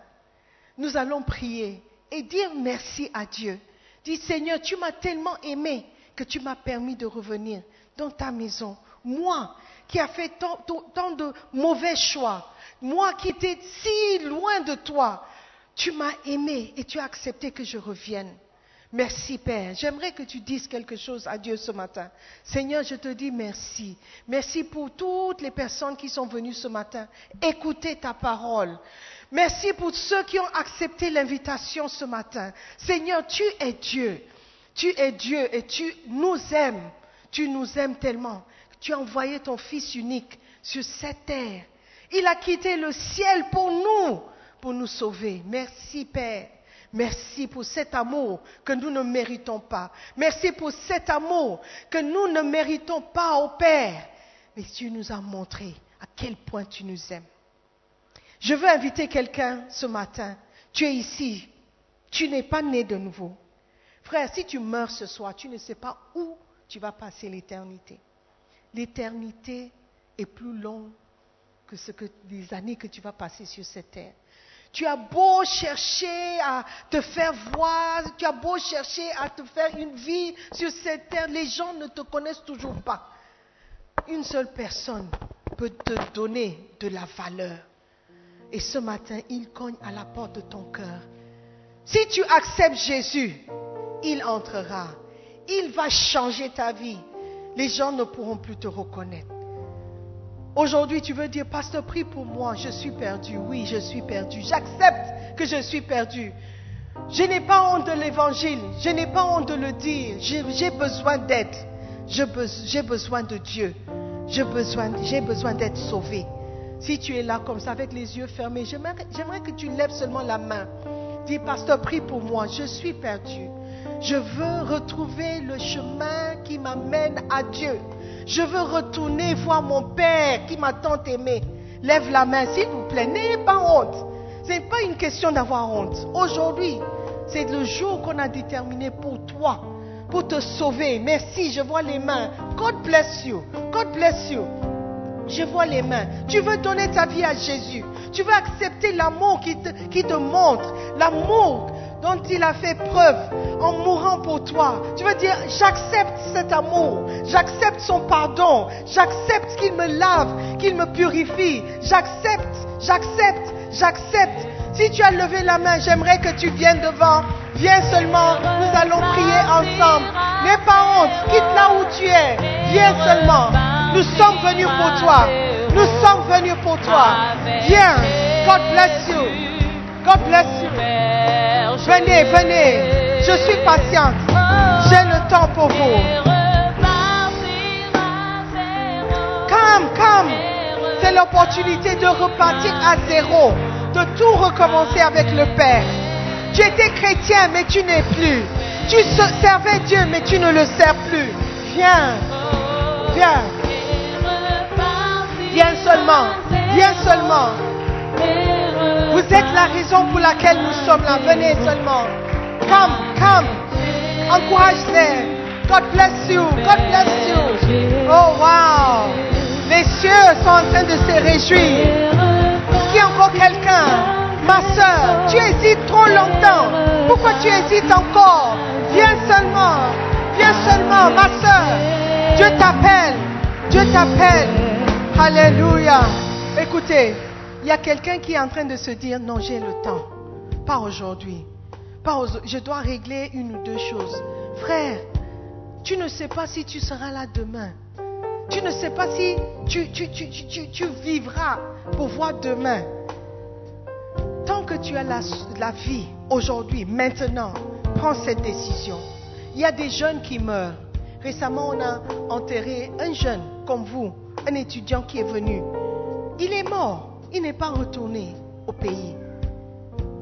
nous 0.78 0.96
allons 0.96 1.24
prier 1.24 1.82
et 2.12 2.22
dire 2.22 2.52
merci 2.56 3.10
à 3.14 3.26
Dieu. 3.26 3.60
Dis 4.04 4.18
Seigneur, 4.18 4.62
tu 4.62 4.76
m'as 4.76 4.92
tellement 4.92 5.36
aimé 5.42 5.86
que 6.16 6.24
tu 6.24 6.40
m'as 6.40 6.56
permis 6.56 6.96
de 6.96 7.06
revenir 7.06 7.62
dans 7.98 8.10
ta 8.10 8.32
maison. 8.32 8.78
Moi, 9.04 9.56
qui 9.88 10.00
a 10.00 10.08
fait 10.08 10.30
tant- 10.40 10.60
tant 10.94 11.12
de 11.12 11.34
mauvais 11.52 11.96
choix, 11.96 12.52
moi 12.82 13.14
qui 13.14 13.30
étais 13.30 13.60
si 13.82 14.20
loin 14.26 14.62
de 14.62 14.76
toi, 14.76 15.26
tu 15.76 15.92
m'as 15.92 16.14
aimé 16.26 16.74
et 16.78 16.84
tu 16.84 17.00
as 17.00 17.04
accepté 17.04 17.52
que 17.52 17.64
je 17.64 17.78
revienne. 17.78 18.34
Merci 18.92 19.40
Père. 19.40 19.74
J'aimerais 19.76 20.12
que 20.12 20.22
tu 20.22 20.40
dises 20.40 20.68
quelque 20.68 20.96
chose 20.96 21.26
à 21.26 21.36
Dieu 21.40 21.58
ce 21.58 21.72
matin. 21.72 22.12
Seigneur, 22.44 22.84
je 22.84 22.94
te 22.96 23.08
dis 23.08 23.32
merci. 23.32 23.98
Merci 24.28 24.64
pour 24.64 24.92
toutes 24.92 25.42
les 25.42 25.50
personnes 25.50 25.98
qui 25.98 26.10
sont 26.10 26.28
venues 26.28 26.54
ce 26.54 26.68
matin 26.68 27.08
écouter 27.42 27.96
ta 27.96 28.14
parole. 28.14 28.78
Merci 29.32 29.74
pour 29.74 29.96
ceux 29.96 30.22
qui 30.26 30.38
ont 30.40 30.48
accepté 30.54 31.10
l'invitation 31.10 31.88
ce 31.88 32.06
matin. 32.06 32.54
Seigneur, 32.78 33.26
tu 33.26 33.42
es 33.60 33.74
Dieu. 33.74 34.22
Tu 34.76 34.88
es 34.98 35.12
Dieu 35.12 35.54
et 35.56 35.64
tu 35.64 35.94
nous 36.08 36.38
aimes. 36.54 36.90
Tu 37.32 37.48
nous 37.48 37.78
aimes 37.78 37.96
tellement. 37.96 38.44
Tu 38.80 38.94
as 38.94 39.00
envoyé 39.00 39.40
ton 39.40 39.58
Fils 39.58 39.96
unique 39.96 40.40
sur 40.62 40.84
cette 40.84 41.26
terre. 41.26 41.64
Il 42.12 42.26
a 42.28 42.36
quitté 42.36 42.76
le 42.78 42.92
ciel 42.92 43.46
pour 43.52 43.72
nous, 43.72 44.22
pour 44.62 44.74
nous 44.74 44.88
sauver. 44.88 45.42
Merci 45.46 46.06
Père. 46.06 46.48
Merci 46.92 47.48
pour 47.48 47.66
cet 47.66 47.96
amour 47.96 48.42
que 48.64 48.74
nous 48.74 48.92
ne 48.92 49.02
méritons 49.02 49.60
pas. 49.60 49.92
Merci 50.16 50.52
pour 50.52 50.72
cet 50.72 51.10
amour 51.10 51.60
que 51.90 51.98
nous 51.98 52.28
ne 52.28 52.42
méritons 52.42 53.02
pas 53.02 53.38
au 53.40 53.50
Père. 53.58 54.08
Mais 54.56 54.64
tu 54.64 54.92
nous 54.92 55.12
as 55.12 55.20
montré 55.20 55.74
à 56.00 56.06
quel 56.16 56.36
point 56.36 56.66
tu 56.66 56.84
nous 56.84 57.12
aimes. 57.12 57.24
Je 58.40 58.54
veux 58.54 58.68
inviter 58.68 59.08
quelqu'un 59.08 59.66
ce 59.70 59.88
matin. 59.88 60.38
Tu 60.72 60.86
es 60.86 60.94
ici. 60.94 61.48
Tu 62.12 62.30
n'es 62.30 62.44
pas 62.44 62.62
né 62.62 62.84
de 62.84 62.96
nouveau. 62.96 63.36
Frère, 64.04 64.34
si 64.34 64.46
tu 64.46 64.60
meurs 64.60 64.92
ce 64.92 65.06
soir, 65.06 65.36
tu 65.36 65.48
ne 65.48 65.58
sais 65.58 65.76
pas 65.76 65.98
où 66.16 66.38
tu 66.68 66.80
vas 66.80 66.92
passer 66.92 67.30
l'éternité. 67.30 68.00
L'éternité 68.74 69.72
est 70.18 70.26
plus 70.26 70.58
longue 70.58 70.92
que 71.68 71.92
que 71.92 72.06
les 72.30 72.54
années 72.54 72.76
que 72.76 72.88
tu 72.88 73.02
vas 73.02 73.14
passer 73.14 73.46
sur 73.46 73.66
cette 73.66 73.92
terre. 73.92 74.14
Tu 74.72 74.86
as 74.86 74.96
beau 74.96 75.44
chercher 75.46 76.40
à 76.42 76.66
te 76.90 77.00
faire 77.00 77.34
voir, 77.54 78.16
tu 78.18 78.26
as 78.26 78.32
beau 78.32 78.58
chercher 78.58 79.12
à 79.20 79.30
te 79.30 79.44
faire 79.44 79.78
une 79.78 79.96
vie 79.96 80.34
sur 80.52 80.72
cette 80.72 81.10
terre, 81.10 81.28
les 81.28 81.46
gens 81.46 81.74
ne 81.74 81.88
te 81.88 82.02
connaissent 82.02 82.44
toujours 82.44 82.82
pas. 82.82 83.10
Une 84.08 84.24
seule 84.24 84.52
personne 84.52 85.10
peut 85.56 85.70
te 85.70 86.12
donner 86.12 86.72
de 86.80 86.88
la 86.88 87.06
valeur. 87.18 87.60
Et 88.52 88.60
ce 88.60 88.80
matin, 88.80 89.20
il 89.30 89.50
cogne 89.50 89.76
à 89.82 89.92
la 89.92 90.06
porte 90.06 90.36
de 90.36 90.42
ton 90.42 90.72
cœur. 90.72 91.02
Si 91.86 92.08
tu 92.08 92.24
acceptes 92.24 92.78
Jésus, 92.78 93.46
il 94.04 94.24
entrera. 94.24 94.88
Il 95.48 95.72
va 95.72 95.90
changer 95.90 96.50
ta 96.50 96.72
vie. 96.72 96.98
Les 97.56 97.70
gens 97.70 97.92
ne 97.92 98.04
pourront 98.04 98.38
plus 98.38 98.56
te 98.56 98.68
reconnaître. 98.68 99.28
Aujourd'hui, 100.56 101.02
tu 101.02 101.14
veux 101.14 101.28
dire, 101.28 101.46
pasteur, 101.48 101.84
prie 101.84 102.04
pour 102.04 102.26
moi, 102.26 102.54
je 102.56 102.70
suis 102.70 102.92
perdu. 102.92 103.38
Oui, 103.38 103.66
je 103.66 103.78
suis 103.78 104.02
perdu. 104.02 104.42
J'accepte 104.42 105.36
que 105.36 105.46
je 105.46 105.62
suis 105.62 105.82
perdu. 105.82 106.32
Je 107.10 107.24
n'ai 107.24 107.42
pas 107.42 107.74
honte 107.74 107.88
de 107.88 107.92
l'évangile. 107.94 108.60
Je 108.80 108.90
n'ai 108.90 109.08
pas 109.08 109.26
honte 109.26 109.48
de 109.48 109.56
le 109.56 109.72
dire. 109.74 110.18
J'ai 110.20 110.70
besoin 110.70 111.18
d'aide. 111.18 111.56
J'ai 112.08 112.82
besoin 112.84 113.24
de 113.24 113.38
Dieu. 113.38 113.74
J'ai 114.28 114.44
besoin, 114.44 115.54
d'être 115.54 115.78
sauvé. 115.78 116.26
Si 116.80 117.00
tu 117.00 117.16
es 117.16 117.24
là 117.24 117.42
comme 117.44 117.60
ça, 117.60 117.72
avec 117.72 117.92
les 117.94 118.18
yeux 118.18 118.28
fermés, 118.28 118.66
j'aimerais 118.66 119.42
que 119.42 119.52
tu 119.52 119.70
lèves 119.70 119.92
seulement 119.92 120.22
la 120.22 120.38
main. 120.38 120.68
Dis, 121.26 121.40
pasteur, 121.40 121.82
prie 121.82 122.02
pour 122.02 122.22
moi. 122.22 122.48
Je 122.48 122.64
suis 122.64 122.94
perdu. 122.94 123.50
Je 124.02 124.16
veux 124.16 124.74
retrouver 124.74 125.40
le 125.42 125.58
chemin 125.58 126.36
qui 126.44 126.60
m'amène 126.60 127.22
à 127.30 127.44
Dieu. 127.44 127.80
Je 128.26 128.42
veux 128.42 128.62
retourner 128.62 129.34
voir 129.34 129.62
mon 129.62 129.84
Père 129.96 130.46
qui 130.46 130.58
m'a 130.58 130.74
tant 130.74 131.02
aimé. 131.06 131.42
Lève 131.82 132.10
la 132.12 132.26
main, 132.26 132.46
s'il 132.54 132.68
vous 132.68 132.88
plaît. 132.88 133.08
N'ayez 133.08 133.38
pas 133.38 133.58
honte. 133.58 133.96
Ce 134.44 134.50
n'est 134.50 134.62
pas 134.62 134.82
une 134.82 134.96
question 134.96 135.32
d'avoir 135.32 135.72
honte. 135.72 136.08
Aujourd'hui, 136.14 136.78
c'est 137.28 137.50
le 137.50 137.64
jour 137.64 138.02
qu'on 138.02 138.18
a 138.20 138.28
déterminé 138.28 138.92
pour 138.92 139.26
toi, 139.26 139.62
pour 140.10 140.28
te 140.28 140.40
sauver. 140.40 141.00
Merci, 141.00 141.52
je 141.52 141.62
vois 141.62 141.82
les 141.82 142.00
mains. 142.00 142.30
God 142.58 142.84
bless 142.84 143.26
you. 143.26 143.44
God 143.72 143.94
bless 143.94 144.30
you. 144.32 144.44
Je 145.28 145.44
vois 145.44 145.66
les 145.66 145.82
mains. 145.82 146.06
Tu 146.28 146.40
veux 146.40 146.58
donner 146.58 146.90
ta 146.92 147.06
vie 147.06 147.24
à 147.24 147.34
Jésus. 147.34 147.84
Tu 148.12 148.24
veux 148.24 148.34
accepter 148.34 148.92
l'amour 148.92 149.40
qui 149.40 149.56
te, 149.58 149.70
qui 149.90 150.04
te 150.04 150.14
montre. 150.14 150.74
L'amour 150.98 151.72
dont 152.04 152.22
il 152.30 152.44
a 152.44 152.54
fait 152.54 152.76
preuve 152.76 153.16
en 153.62 153.72
mourant 153.72 154.20
pour 154.20 154.44
toi. 154.44 154.82
Tu 154.98 155.06
veux 155.06 155.16
dire, 155.16 155.36
j'accepte 155.58 156.20
cet 156.34 156.52
amour. 156.52 157.10
J'accepte 157.26 157.80
son 157.80 158.02
pardon. 158.02 158.68
J'accepte 158.86 159.56
qu'il 159.58 159.74
me 159.74 159.88
lave, 159.88 160.58
qu'il 160.60 160.76
me 160.76 160.86
purifie. 160.92 161.64
J'accepte, 161.82 162.56
j'accepte, 162.82 163.54
j'accepte. 163.72 164.48
Si 164.74 164.92
tu 164.92 165.02
as 165.02 165.12
levé 165.12 165.44
la 165.44 165.58
main, 165.58 165.80
j'aimerais 165.80 166.20
que 166.20 166.38
tu 166.38 166.50
viennes 166.50 166.82
devant. 166.82 167.24
Viens 167.56 167.82
seulement. 167.90 168.36
Nous 168.60 168.82
allons 168.82 169.00
prier 169.14 169.40
ensemble. 169.48 170.08
N'aie 170.44 170.66
pas 170.66 170.84
honte. 170.98 171.32
Quitte 171.32 171.56
là 171.56 171.70
où 171.80 171.86
tu 171.98 172.06
es. 172.06 172.38
Viens 172.72 172.96
seulement. 173.06 173.50
Nous 173.94 174.04
sommes 174.04 174.40
venus 174.44 174.68
pour 174.68 175.00
toi. 175.00 175.28
Nous 175.74 175.86
sommes 176.04 176.24
venus 176.28 176.56
pour 176.64 176.78
toi. 176.82 177.06
Viens. 177.68 177.96
God 178.46 178.62
bless 178.74 179.08
you. 179.08 179.24
God 180.04 180.20
bless 180.28 180.48
you. 180.64 181.03
Venez, 181.86 182.24
venez. 182.26 183.22
Je 183.22 183.32
suis 183.44 183.58
patiente. 183.66 184.16
J'ai 184.90 185.04
le 185.06 185.30
temps 185.30 185.48
pour 185.54 185.68
vous. 185.68 186.00
Come, 189.50 189.88
come. 189.96 190.32
C'est 191.02 191.12
l'opportunité 191.14 191.96
de 191.96 192.08
repartir 192.08 192.74
à 192.86 192.96
zéro, 193.10 193.52
de 193.94 194.04
tout 194.18 194.32
recommencer 194.36 195.02
avec 195.02 195.32
le 195.32 195.46
Père. 195.56 195.84
Tu 196.54 196.62
étais 196.62 196.90
chrétien, 196.92 197.50
mais 197.52 197.64
tu 197.66 197.84
n'es 197.84 198.04
plus. 198.14 198.44
Tu 198.88 198.98
se- 198.98 199.34
servais 199.42 199.80
Dieu, 199.86 200.00
mais 200.10 200.22
tu 200.22 200.40
ne 200.40 200.52
le 200.52 200.66
sers 200.66 200.96
plus. 201.10 201.32
Viens, 201.76 202.14
viens, 203.16 203.42
viens 205.52 205.76
seulement, 205.84 206.28
viens 206.76 206.94
seulement. 207.04 207.50
Êtes 209.34 209.54
la 209.56 209.66
raison 209.74 210.06
pour 210.12 210.20
laquelle 210.20 210.58
nous 210.62 210.86
sommes 210.86 211.04
là. 211.04 211.18
Venez 211.28 211.56
seulement. 211.66 212.06
Come, 212.62 212.94
come. 213.18 213.48
Encourage-les. 214.30 215.34
God 215.68 215.84
bless 215.92 216.30
you. 216.30 216.44
God 216.64 216.80
bless 216.90 217.28
you. 217.28 218.06
Oh 218.10 218.36
wow. 218.40 219.10
Les 219.70 219.84
cieux 220.00 220.12
sont 220.44 220.50
en 220.50 220.72
train 220.72 220.84
de 220.84 220.96
se 220.96 221.24
réjouir. 221.24 221.88
Est-ce 222.74 222.96
y 222.96 223.00
a 223.00 223.08
encore 223.08 223.32
quelqu'un 223.32 224.14
Ma 224.46 224.62
soeur, 224.76 225.26
tu 225.30 225.38
hésites 225.38 225.86
trop 225.88 226.06
longtemps. 226.06 226.68
Pourquoi 227.08 227.32
tu 227.42 227.48
hésites 227.48 227.92
encore? 227.92 228.58
Viens 228.94 229.16
seulement. 229.28 229.90
Viens 230.38 230.54
seulement, 230.70 231.10
ma 231.10 231.30
soeur. 231.42 232.36
Dieu 232.36 232.48
t'appelle. 232.60 233.16
Dieu 233.72 233.82
t'appelle. 233.92 234.50
Alléluia. 235.18 236.02
Écoutez, 236.62 237.16
il 237.64 237.68
y 237.68 237.72
a 237.72 237.78
quelqu'un 237.78 238.20
qui 238.20 238.34
est 238.34 238.40
en 238.40 238.50
train 238.50 238.66
de 238.66 238.76
se 238.76 238.92
dire, 238.92 239.22
non, 239.22 239.40
j'ai 239.40 239.58
le 239.58 239.82
temps. 239.82 240.04
Pas 240.66 240.80
aujourd'hui. 240.80 241.46
Pas 242.04 242.22
Je 242.44 242.58
dois 242.58 242.80
régler 242.80 243.30
une 243.34 243.56
ou 243.56 243.64
deux 243.64 243.78
choses. 243.78 244.22
Frère, 244.58 245.00
tu 245.82 245.96
ne 245.96 246.10
sais 246.10 246.28
pas 246.28 246.46
si 246.46 246.66
tu 246.66 246.82
seras 246.82 247.12
là 247.12 247.26
demain. 247.34 247.70
Tu 248.50 248.62
ne 248.62 248.70
sais 248.70 248.90
pas 248.90 249.08
si 249.16 249.38
tu, 249.66 250.88
vivras 251.04 251.58
pour 251.94 252.10
voir 252.10 252.38
demain. 252.42 252.84
Tant 254.46 254.66
que 254.66 254.76
tu 254.76 254.98
as 254.98 255.04
la 255.04 255.72
vie 255.72 256.08
aujourd'hui, 256.30 256.84
maintenant, 256.84 257.54
prends 257.96 258.14
cette 258.14 258.42
décision. 258.42 258.98
Il 259.56 259.62
y 259.62 259.66
a 259.66 259.72
des 259.72 259.90
jeunes 259.90 260.22
qui 260.22 260.38
meurent. 260.38 260.76
Récemment, 261.22 261.70
on 261.70 261.80
a 261.80 262.02
enterré 262.30 262.92
un 263.00 263.14
jeune 263.14 263.42
comme 263.66 263.86
vous, 263.86 264.12
un 264.46 264.56
étudiant 264.56 265.04
qui 265.04 265.20
est 265.20 265.32
venu. 265.32 265.62
Il 266.40 266.52
est 266.52 266.68
mort. 266.68 267.13
Il 267.34 267.42
n'est 267.42 267.54
pas 267.54 267.70
retourné 267.70 268.36
au 268.68 268.72
pays. 268.72 269.16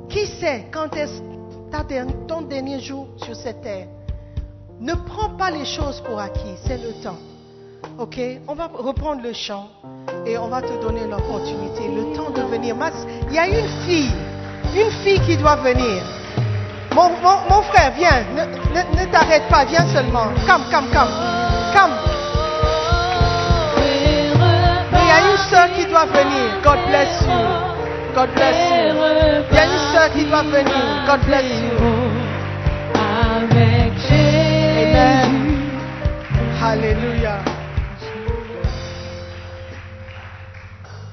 Qui 0.10 0.26
sait 0.26 0.68
quand 0.72 0.96
est-ce 0.96 1.22
ton 2.28 2.42
dernier 2.42 2.80
jour 2.80 3.08
sur 3.18 3.36
cette 3.36 3.62
terre? 3.62 3.88
Ne 4.80 4.94
prends 4.94 5.32
pas 5.32 5.52
les 5.52 5.66
choses 5.66 6.02
pour 6.02 6.20
acquis, 6.20 6.56
c'est 6.66 6.78
le 6.78 6.94
temps. 7.04 7.20
Ok? 8.00 8.20
On 8.48 8.56
va 8.56 8.68
reprendre 8.74 9.22
le 9.22 9.34
chant 9.34 9.68
et 10.26 10.38
on 10.38 10.48
va 10.48 10.62
te 10.62 10.82
donner 10.82 11.06
l'opportunité, 11.06 11.88
le 11.88 12.16
temps 12.16 12.30
de 12.30 12.42
venir. 12.44 12.76
Il 13.28 13.36
y 13.36 13.40
a 13.40 13.48
une 13.48 13.68
fille, 13.86 14.12
une 14.74 14.92
fille 15.04 15.20
qui 15.22 15.38
doit 15.38 15.58
venir. 15.58 16.04
Mon, 16.94 17.62
frère, 17.64 17.92
viens, 17.98 18.24
ne 18.34 19.12
t'arrête 19.12 19.48
pas, 19.50 19.66
viens 19.66 19.86
seulement. 19.94 20.28
Come, 20.48 20.64
come, 20.72 20.90
come. 20.92 21.10
Come. 21.74 22.01
Venir. 26.06 26.62
God 26.64 26.80
bless 26.88 27.22
you. 27.22 27.42
God 28.14 28.30
bless 28.36 28.58
you. 28.72 28.94
Il 29.50 29.56
y 29.56 29.60
a 29.60 29.66
une 29.66 29.80
soeur 29.92 30.12
qui 30.14 30.26
doit 30.26 30.44
venir. 30.44 31.06
God 31.08 31.22
bless 31.26 31.46
you. 31.62 31.78
Amen. 32.94 33.92
Alléluia. 36.64 37.40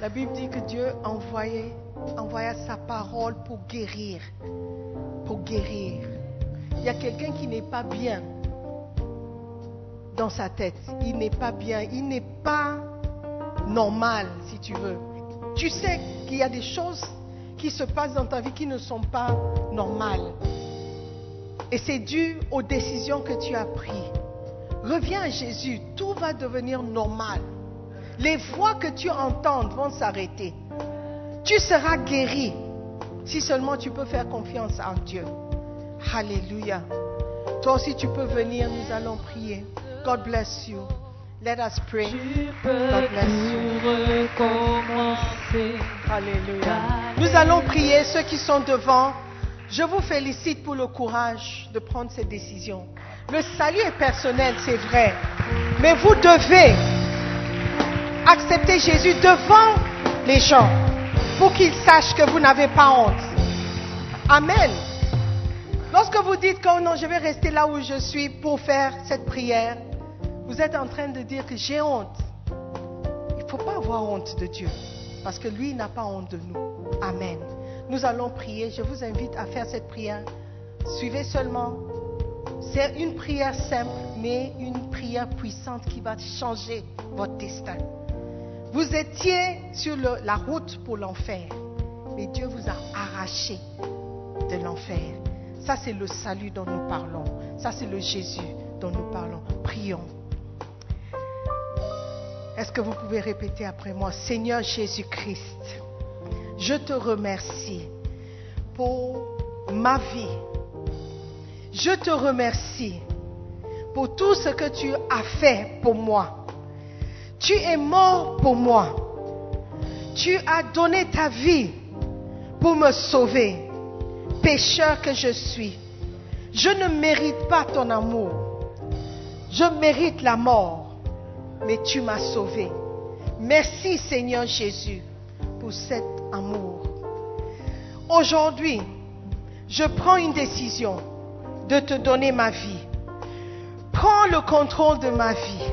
La 0.00 0.08
Bible 0.08 0.32
dit 0.32 0.48
que 0.48 0.60
Dieu 0.60 0.86
envoyait, 1.04 1.72
envoya 2.16 2.54
sa 2.66 2.76
parole 2.76 3.34
pour 3.44 3.58
guérir. 3.68 4.20
Pour 5.26 5.42
guérir. 5.42 6.02
Il 6.76 6.84
y 6.84 6.88
a 6.88 6.94
quelqu'un 6.94 7.32
qui 7.32 7.46
n'est 7.46 7.62
pas 7.62 7.82
bien 7.82 8.22
dans 10.16 10.30
sa 10.30 10.48
tête. 10.48 10.74
Il 11.04 11.18
n'est 11.18 11.30
pas 11.30 11.50
bien. 11.50 11.80
Il 11.82 12.08
n'est 12.08 12.24
pas 12.44 12.76
normal, 13.68 14.26
si 14.48 14.58
tu 14.58 14.74
veux. 14.74 14.96
Tu 15.54 15.70
sais 15.70 16.00
qu'il 16.26 16.38
y 16.38 16.42
a 16.42 16.48
des 16.48 16.62
choses 16.62 17.04
qui 17.56 17.70
se 17.70 17.84
passent 17.84 18.14
dans 18.14 18.26
ta 18.26 18.40
vie 18.40 18.52
qui 18.52 18.66
ne 18.66 18.78
sont 18.78 19.00
pas 19.00 19.36
normales. 19.72 20.32
Et 21.70 21.78
c'est 21.78 21.98
dû 21.98 22.38
aux 22.50 22.62
décisions 22.62 23.20
que 23.20 23.34
tu 23.44 23.54
as 23.54 23.64
prises. 23.64 24.12
Reviens 24.84 25.22
à 25.22 25.28
Jésus, 25.28 25.80
tout 25.96 26.12
va 26.14 26.32
devenir 26.32 26.82
normal. 26.82 27.40
Les 28.18 28.36
voix 28.36 28.74
que 28.74 28.88
tu 28.88 29.10
entends 29.10 29.68
vont 29.68 29.90
s'arrêter. 29.90 30.54
Tu 31.44 31.58
seras 31.58 31.98
guéri 31.98 32.52
si 33.24 33.40
seulement 33.40 33.76
tu 33.76 33.90
peux 33.90 34.06
faire 34.06 34.28
confiance 34.28 34.80
en 34.80 34.94
Dieu. 35.04 35.24
Alléluia. 36.14 36.82
Toi 37.62 37.74
aussi 37.74 37.94
tu 37.96 38.08
peux 38.08 38.24
venir, 38.24 38.68
nous 38.70 38.92
allons 38.92 39.16
prier. 39.16 39.64
God 40.04 40.22
bless 40.24 40.68
you. 40.68 40.78
Let 41.40 41.60
us 41.60 41.78
pray. 41.88 42.10
God 42.64 43.10
bless 43.10 43.30
you. 43.30 44.28
Alléluia. 46.10 47.14
Nous 47.16 47.28
allons 47.32 47.60
prier 47.62 48.02
ceux 48.02 48.22
qui 48.22 48.36
sont 48.36 48.58
devant. 48.60 49.12
Je 49.70 49.84
vous 49.84 50.00
félicite 50.00 50.64
pour 50.64 50.74
le 50.74 50.88
courage 50.88 51.70
de 51.72 51.78
prendre 51.78 52.10
ces 52.10 52.24
décisions. 52.24 52.86
Le 53.32 53.40
salut 53.56 53.78
est 53.78 53.96
personnel, 53.96 54.56
c'est 54.64 54.78
vrai. 54.88 55.14
Mais 55.80 55.94
vous 55.94 56.14
devez 56.16 56.74
accepter 58.26 58.80
Jésus 58.80 59.14
devant 59.14 59.80
les 60.26 60.40
gens 60.40 60.68
pour 61.38 61.52
qu'ils 61.52 61.74
sachent 61.86 62.14
que 62.14 62.28
vous 62.28 62.40
n'avez 62.40 62.66
pas 62.68 62.90
honte. 62.90 63.22
Amen. 64.28 64.72
Lorsque 65.92 66.16
vous 66.16 66.34
dites 66.34 66.60
que 66.60 66.68
oh 66.68 66.80
non, 66.80 66.96
je 66.96 67.06
vais 67.06 67.18
rester 67.18 67.52
là 67.52 67.68
où 67.68 67.80
je 67.80 68.00
suis 68.00 68.28
pour 68.28 68.58
faire 68.58 68.92
cette 69.06 69.24
prière, 69.24 69.76
vous 70.48 70.62
êtes 70.62 70.74
en 70.74 70.86
train 70.86 71.08
de 71.08 71.20
dire 71.20 71.44
que 71.44 71.56
j'ai 71.56 71.80
honte. 71.82 72.16
Il 73.36 73.44
ne 73.44 73.48
faut 73.48 73.58
pas 73.58 73.76
avoir 73.76 74.02
honte 74.02 74.34
de 74.40 74.46
Dieu, 74.46 74.68
parce 75.22 75.38
que 75.38 75.46
lui 75.46 75.74
n'a 75.74 75.88
pas 75.88 76.06
honte 76.06 76.30
de 76.30 76.38
nous. 76.38 76.56
Amen. 77.02 77.38
Nous 77.90 78.04
allons 78.04 78.30
prier. 78.30 78.70
Je 78.70 78.80
vous 78.80 79.04
invite 79.04 79.36
à 79.36 79.44
faire 79.44 79.66
cette 79.66 79.88
prière. 79.88 80.24
Suivez 80.98 81.24
seulement. 81.24 81.74
C'est 82.72 82.98
une 82.98 83.14
prière 83.14 83.54
simple, 83.54 83.90
mais 84.18 84.52
une 84.58 84.90
prière 84.90 85.28
puissante 85.28 85.84
qui 85.84 86.00
va 86.00 86.16
changer 86.16 86.82
votre 87.12 87.36
destin. 87.36 87.76
Vous 88.72 88.94
étiez 88.94 89.60
sur 89.74 89.96
la 89.96 90.36
route 90.36 90.78
pour 90.84 90.96
l'enfer, 90.96 91.46
mais 92.16 92.26
Dieu 92.28 92.46
vous 92.46 92.68
a 92.68 92.76
arraché 92.94 93.58
de 94.50 94.64
l'enfer. 94.64 95.14
Ça, 95.60 95.76
c'est 95.76 95.92
le 95.92 96.06
salut 96.06 96.50
dont 96.50 96.64
nous 96.64 96.88
parlons. 96.88 97.24
Ça, 97.58 97.70
c'est 97.70 97.86
le 97.86 97.98
Jésus 97.98 98.40
dont 98.80 98.90
nous 98.90 99.10
parlons. 99.10 99.40
Prions. 99.62 100.17
Est-ce 102.58 102.72
que 102.72 102.80
vous 102.80 102.92
pouvez 102.92 103.20
répéter 103.20 103.64
après 103.64 103.92
moi 103.92 104.10
Seigneur 104.10 104.64
Jésus-Christ, 104.64 105.78
je 106.58 106.74
te 106.74 106.92
remercie 106.92 107.82
pour 108.74 109.28
ma 109.72 109.98
vie. 109.98 110.36
Je 111.72 111.94
te 111.94 112.10
remercie 112.10 112.96
pour 113.94 114.16
tout 114.16 114.34
ce 114.34 114.48
que 114.48 114.68
tu 114.70 114.92
as 114.92 115.22
fait 115.38 115.78
pour 115.82 115.94
moi. 115.94 116.46
Tu 117.38 117.52
es 117.52 117.76
mort 117.76 118.38
pour 118.38 118.56
moi. 118.56 118.96
Tu 120.16 120.36
as 120.44 120.64
donné 120.74 121.04
ta 121.12 121.28
vie 121.28 121.70
pour 122.60 122.74
me 122.74 122.90
sauver. 122.90 123.70
Pécheur 124.42 125.00
que 125.00 125.14
je 125.14 125.30
suis, 125.30 125.78
je 126.52 126.70
ne 126.70 126.88
mérite 126.88 127.46
pas 127.48 127.64
ton 127.64 127.88
amour. 127.88 128.32
Je 129.52 129.64
mérite 129.78 130.22
la 130.22 130.36
mort, 130.36 130.77
mais 131.66 131.78
tu 131.82 132.00
m'as 132.00 132.18
sauvé. 132.18 132.70
Merci 133.40 133.98
Seigneur 133.98 134.46
Jésus 134.46 135.02
pour 135.60 135.72
cet 135.72 136.04
amour. 136.32 136.82
Aujourd'hui, 138.08 138.80
je 139.68 139.84
prends 139.84 140.16
une 140.16 140.32
décision 140.32 140.96
de 141.68 141.80
te 141.80 141.94
donner 141.94 142.32
ma 142.32 142.50
vie. 142.50 142.78
Prends 143.92 144.26
le 144.30 144.40
contrôle 144.40 144.98
de 145.00 145.10
ma 145.10 145.34
vie. 145.34 145.72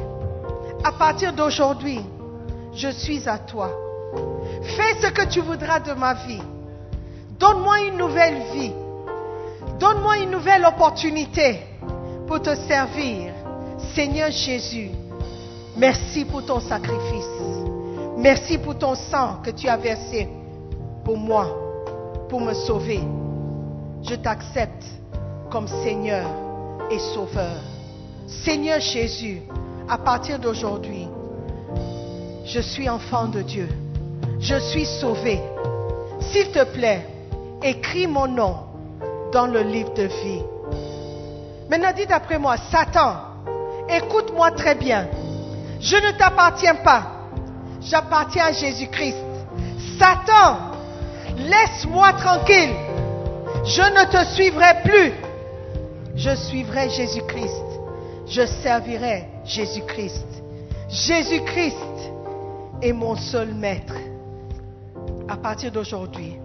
À 0.84 0.92
partir 0.92 1.34
d'aujourd'hui, 1.34 2.02
je 2.74 2.90
suis 2.90 3.28
à 3.28 3.38
toi. 3.38 3.72
Fais 4.62 5.00
ce 5.02 5.08
que 5.12 5.26
tu 5.28 5.40
voudras 5.40 5.80
de 5.80 5.94
ma 5.94 6.14
vie. 6.14 6.42
Donne-moi 7.40 7.82
une 7.88 7.98
nouvelle 7.98 8.42
vie. 8.54 8.74
Donne-moi 9.80 10.18
une 10.18 10.32
nouvelle 10.32 10.66
opportunité 10.66 11.60
pour 12.28 12.42
te 12.42 12.56
servir. 12.56 13.34
Seigneur 13.94 14.32
Jésus, 14.32 14.90
Merci 15.78 16.24
pour 16.24 16.46
ton 16.46 16.60
sacrifice. 16.60 17.26
Merci 18.18 18.58
pour 18.58 18.78
ton 18.78 18.96
sang 18.96 19.42
que 19.44 19.52
tu 19.52 19.68
as 19.68 19.76
versé 19.76 20.30
pour 21.04 21.18
moi, 21.18 21.48
pour 22.30 22.40
me 22.40 22.54
sauver. 22.54 23.02
Je 24.02 24.16
t'accepte 24.16 24.86
comme 25.50 25.68
Seigneur 25.68 26.26
et 26.90 27.00
Sauveur. 27.00 27.58
Seigneur 28.28 28.80
Jésus, 28.80 29.42
à 29.90 29.98
partir 29.98 30.40
d'aujourd'hui, 30.40 31.08
je 32.46 32.60
suis 32.62 32.90
enfant 32.90 33.28
de 33.28 33.42
Dieu. 33.42 33.68
Je 34.40 34.60
suis 34.60 34.86
sauvé. 34.86 35.42
S'il 36.20 36.52
te 36.52 36.64
plaît, 36.64 37.06
écris 37.62 38.08
mon 38.08 38.28
nom 38.28 38.56
dans 39.32 39.48
le 39.48 39.62
livre 39.62 39.94
de 39.94 40.04
vie. 40.04 40.42
Maintenant, 41.70 41.92
dites 41.96 42.12
après 42.12 42.40
moi, 42.40 42.56
Satan, 42.72 43.18
écoute-moi 43.90 44.52
très 44.52 44.76
bien. 44.76 45.08
Je 45.86 45.98
ne 45.98 46.18
t'appartiens 46.18 46.76
pas. 46.76 47.30
J'appartiens 47.80 48.46
à 48.46 48.52
Jésus-Christ. 48.52 49.24
Satan, 50.00 50.72
laisse-moi 51.38 52.12
tranquille. 52.14 52.74
Je 53.64 53.82
ne 53.82 54.12
te 54.12 54.34
suivrai 54.34 54.82
plus. 54.84 55.14
Je 56.16 56.36
suivrai 56.36 56.90
Jésus-Christ. 56.90 57.64
Je 58.26 58.48
servirai 58.64 59.26
Jésus-Christ. 59.46 60.26
Jésus-Christ 60.90 62.12
est 62.82 62.94
mon 62.94 63.16
seul 63.16 63.54
maître. 63.54 63.94
À 65.28 65.38
partir 65.38 65.72
d'aujourd'hui, 65.72 66.38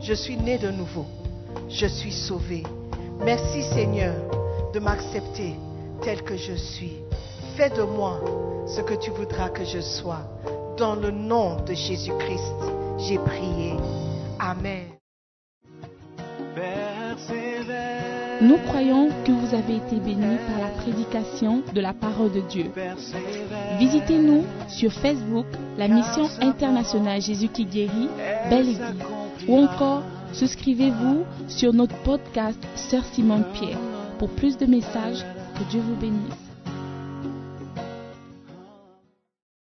je 0.00 0.12
suis 0.12 0.36
né 0.36 0.58
de 0.58 0.72
nouveau. 0.72 1.06
Je 1.68 1.86
suis 1.86 2.12
sauvé. 2.12 2.64
Merci 3.20 3.62
Seigneur 3.62 4.14
de 4.74 4.80
m'accepter 4.80 5.54
tel 6.02 6.22
que 6.22 6.36
je 6.36 6.54
suis. 6.54 6.96
Fais 7.58 7.70
de 7.70 7.82
moi 7.82 8.20
ce 8.68 8.80
que 8.82 8.94
tu 8.94 9.10
voudras 9.10 9.48
que 9.48 9.64
je 9.64 9.80
sois. 9.80 10.22
Dans 10.76 10.94
le 10.94 11.10
nom 11.10 11.56
de 11.64 11.74
Jésus-Christ, 11.74 12.54
j'ai 12.98 13.18
prié. 13.18 13.72
Amen. 14.38 14.84
Nous 18.40 18.58
croyons 18.58 19.08
que 19.24 19.32
vous 19.32 19.56
avez 19.56 19.78
été 19.78 19.96
bénis 19.96 20.38
par 20.46 20.68
la 20.68 20.68
prédication 20.68 21.64
de 21.74 21.80
la 21.80 21.92
parole 21.92 22.30
de 22.30 22.42
Dieu. 22.42 22.70
Visitez-nous 23.80 24.44
sur 24.68 24.92
Facebook, 24.92 25.46
la 25.76 25.88
mission 25.88 26.28
internationale 26.40 27.20
Jésus 27.20 27.48
qui 27.48 27.64
guérit, 27.64 28.08
Belle 28.48 28.68
Église. 28.68 29.04
Ou 29.48 29.58
encore, 29.58 30.04
souscrivez-vous 30.32 31.24
sur 31.48 31.72
notre 31.72 31.96
podcast 32.04 32.60
Sœur 32.76 33.04
Simone 33.06 33.46
Pierre. 33.52 33.80
Pour 34.20 34.28
plus 34.28 34.56
de 34.56 34.66
messages, 34.66 35.26
que 35.58 35.64
Dieu 35.68 35.80
vous 35.80 35.96
bénisse. 35.96 36.47